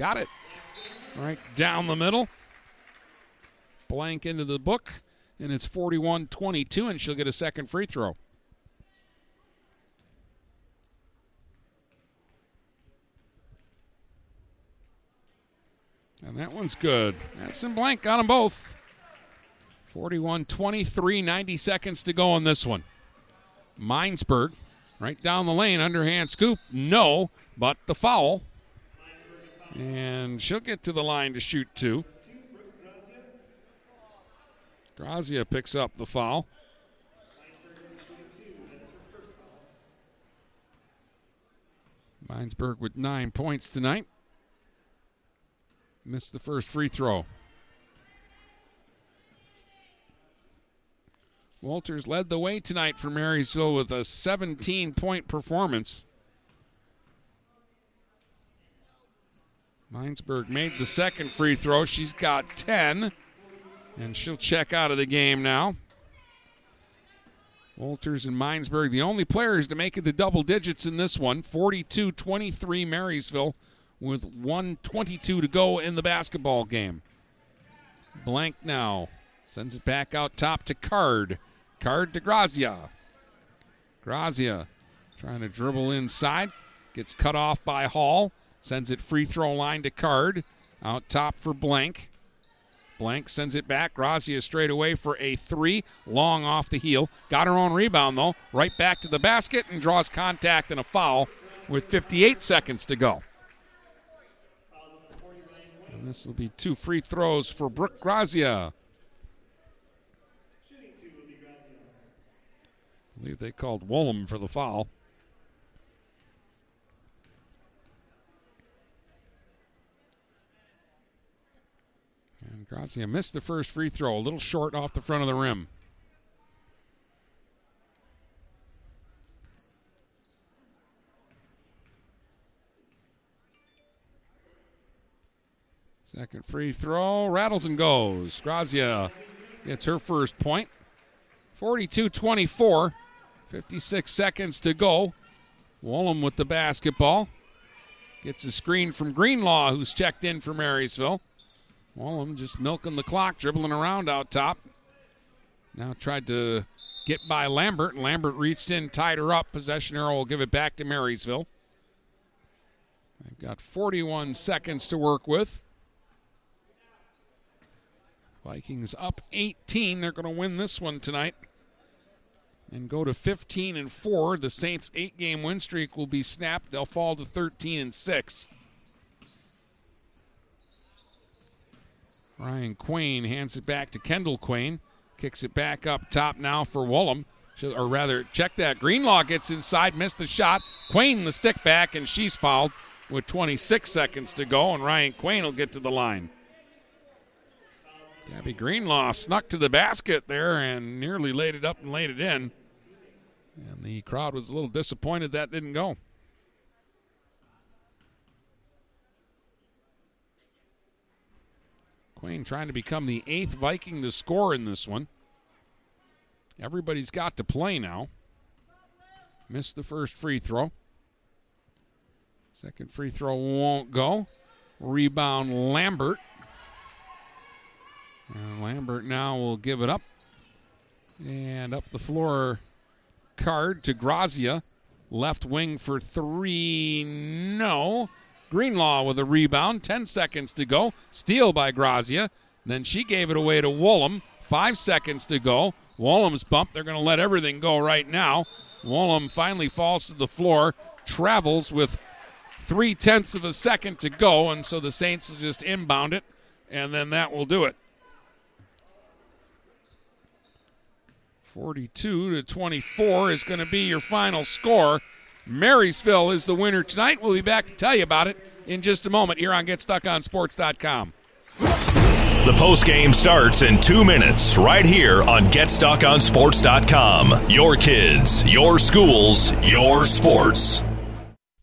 [0.00, 0.28] Got it.
[1.14, 2.26] Right down the middle.
[3.86, 4.90] Blank into the book,
[5.38, 8.16] and it's 41 22, and she'll get a second free throw.
[16.26, 17.14] And that one's good.
[17.42, 18.78] Addison Blank got them both.
[19.88, 22.84] 41 23, 90 seconds to go on this one.
[23.78, 24.54] Minesburg,
[24.98, 26.58] right down the lane, underhand scoop.
[26.72, 27.28] No,
[27.58, 28.40] but the foul.
[29.74, 32.04] And she'll get to the line to shoot two.
[34.96, 36.46] Gracia picks up the foul.
[42.28, 44.06] Minesburg with nine points tonight.
[46.04, 47.26] Missed the first free throw.
[51.62, 56.06] Walters led the way tonight for Marysville with a 17 point performance.
[59.92, 61.84] Minesburg made the second free throw.
[61.84, 63.10] She's got 10,
[63.98, 65.74] and she'll check out of the game now.
[67.76, 71.42] Walters and Minesburg, the only players to make it the double digits in this one
[71.42, 73.54] 42 23 Marysville
[74.00, 77.02] with 122 to go in the basketball game.
[78.24, 79.08] Blank now.
[79.46, 81.38] Sends it back out top to Card.
[81.80, 82.90] Card to Gracia.
[84.04, 84.68] Gracia
[85.16, 86.50] trying to dribble inside.
[86.92, 88.30] Gets cut off by Hall.
[88.60, 90.44] Sends it free throw line to Card.
[90.82, 92.10] Out top for Blank.
[92.98, 93.94] Blank sends it back.
[93.94, 95.82] Gracia straight away for a three.
[96.06, 97.08] Long off the heel.
[97.30, 98.34] Got her own rebound, though.
[98.52, 101.28] Right back to the basket and draws contact and a foul
[101.66, 103.22] with 58 seconds to go.
[105.90, 108.74] And this will be two free throws for Brooke Gracia.
[113.16, 114.88] I believe they called Wollum for the foul.
[122.70, 125.66] Gracia missed the first free throw, a little short off the front of the rim.
[136.14, 138.40] Second free throw, rattles and goes.
[138.40, 139.10] Gracia
[139.64, 140.68] gets her first point.
[141.54, 142.94] 42 24,
[143.48, 145.12] 56 seconds to go.
[145.84, 147.28] Wollum with the basketball.
[148.22, 151.20] Gets a screen from Greenlaw, who's checked in for Marysville.
[152.00, 154.58] Wollum just milking the clock, dribbling around out top.
[155.76, 156.64] Now tried to
[157.06, 159.52] get by Lambert, and Lambert reached in, tied her up.
[159.52, 161.46] Possession arrow will give it back to Marysville.
[163.22, 165.62] They've got 41 seconds to work with.
[168.44, 170.00] Vikings up 18.
[170.00, 171.34] They're going to win this one tonight
[172.72, 174.38] and go to 15 and 4.
[174.38, 176.72] The Saints' eight game win streak will be snapped.
[176.72, 178.48] They'll fall to 13 and 6.
[182.40, 184.80] Ryan Quain hands it back to Kendall Quain.
[185.18, 187.26] Kicks it back up top now for Wollum.
[187.62, 188.78] Or rather, check that.
[188.78, 190.62] Greenlaw gets inside, missed the shot.
[190.90, 192.72] Quain the stick back, and she's fouled
[193.10, 196.30] with 26 seconds to go, and Ryan Quain will get to the line.
[198.30, 202.20] Gabby Greenlaw snuck to the basket there and nearly laid it up and laid it
[202.20, 202.52] in.
[203.56, 205.96] And the crowd was a little disappointed that didn't go.
[212.20, 215.08] Quain trying to become the eighth Viking to score in this one.
[216.60, 218.08] Everybody's got to play now.
[219.48, 220.70] Missed the first free throw.
[222.52, 224.26] Second free throw won't go.
[224.78, 226.18] Rebound Lambert.
[228.34, 230.02] And Lambert now will give it up.
[231.26, 232.60] And up the floor
[233.36, 234.62] card to Gracia.
[235.10, 237.02] Left wing for three.
[237.04, 238.10] No.
[238.50, 239.82] Greenlaw with a rebound.
[239.82, 240.92] 10 seconds to go.
[241.10, 242.30] Steal by Gracia.
[242.66, 244.22] Then she gave it away to Wollum.
[244.40, 245.72] Five seconds to go.
[245.98, 246.72] Wollum's bump.
[246.72, 248.44] They're going to let everything go right now.
[248.84, 250.74] Wollum finally falls to the floor,
[251.04, 251.98] travels with
[252.60, 256.24] three tenths of a second to go, and so the Saints will just inbound it,
[256.70, 257.76] and then that will do it.
[261.42, 265.00] 42 to 24 is going to be your final score.
[265.50, 267.20] Marysville is the winner tonight.
[267.20, 268.36] We'll be back to tell you about it
[268.66, 271.12] in just a moment here on GetStuckOnSports.com.
[271.58, 277.50] The post game starts in two minutes right here on GetStuckOnSports.com.
[277.50, 280.82] Your kids, your schools, your sports.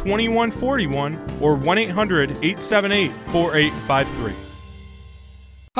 [0.00, 4.49] 2141 or 1 800 878 4853.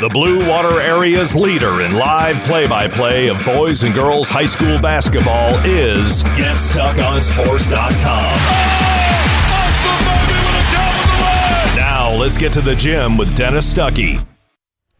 [0.00, 4.46] The Blue Water Area's leader in live play by play of boys and girls high
[4.46, 8.36] school basketball is GetStuckOnSports.com.
[11.76, 14.26] Now let's get to the gym with Dennis Stuckey.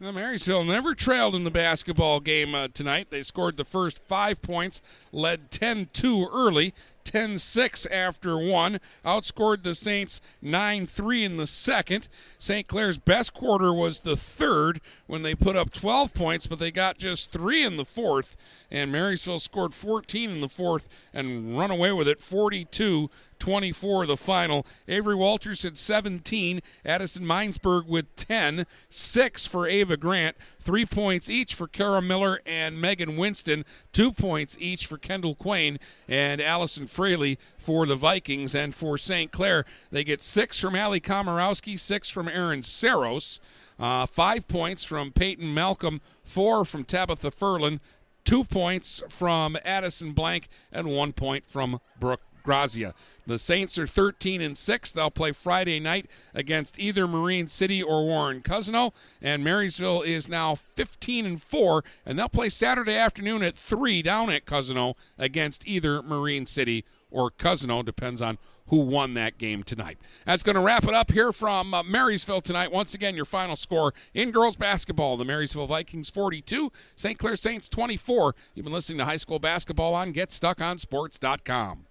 [0.01, 3.11] Well, Marysville never trailed in the basketball game uh, tonight.
[3.11, 4.81] They scored the first five points,
[5.11, 11.47] led 10 2 early, 10 6 after one, outscored the Saints 9 3 in the
[11.47, 12.09] second.
[12.37, 12.67] St.
[12.67, 16.97] Clair's best quarter was the third when they put up 12 points, but they got
[16.97, 18.35] just three in the fourth.
[18.69, 23.09] And Marysville scored 14 in the fourth and run away with it 42
[23.41, 24.67] 24 the final.
[24.87, 31.55] Avery Walters had 17, Addison Minesburg with 10, 6 for Ava Grant, 3 points each
[31.55, 37.39] for Kara Miller and Megan Winston, 2 points each for Kendall Quain and Allison Fraley
[37.57, 38.53] for the Vikings.
[38.53, 39.31] And for St.
[39.31, 43.41] Clair, they get 6 from Ali Komorowski, 6 from Aaron Saros.
[43.79, 47.79] Uh, five points from Peyton Malcolm, four from Tabitha Furlan,
[48.23, 52.93] two points from Addison Blank, and one point from Brooke Gracia.
[53.27, 54.93] The Saints are 13 and 6.
[54.93, 58.93] They'll play Friday night against either Marine City or Warren Cousino.
[59.21, 64.29] And Marysville is now 15 and 4, and they'll play Saturday afternoon at 3 down
[64.29, 67.83] at Cousino against either Marine City or Cousino.
[67.85, 68.37] Depends on
[68.71, 69.97] who won that game tonight.
[70.25, 72.71] That's going to wrap it up here from uh, Marysville tonight.
[72.71, 77.19] Once again, your final score in girls basketball the Marysville Vikings 42, St.
[77.19, 78.33] Clair Saints 24.
[78.55, 81.90] You've been listening to high school basketball on GetStuckOnSports.com.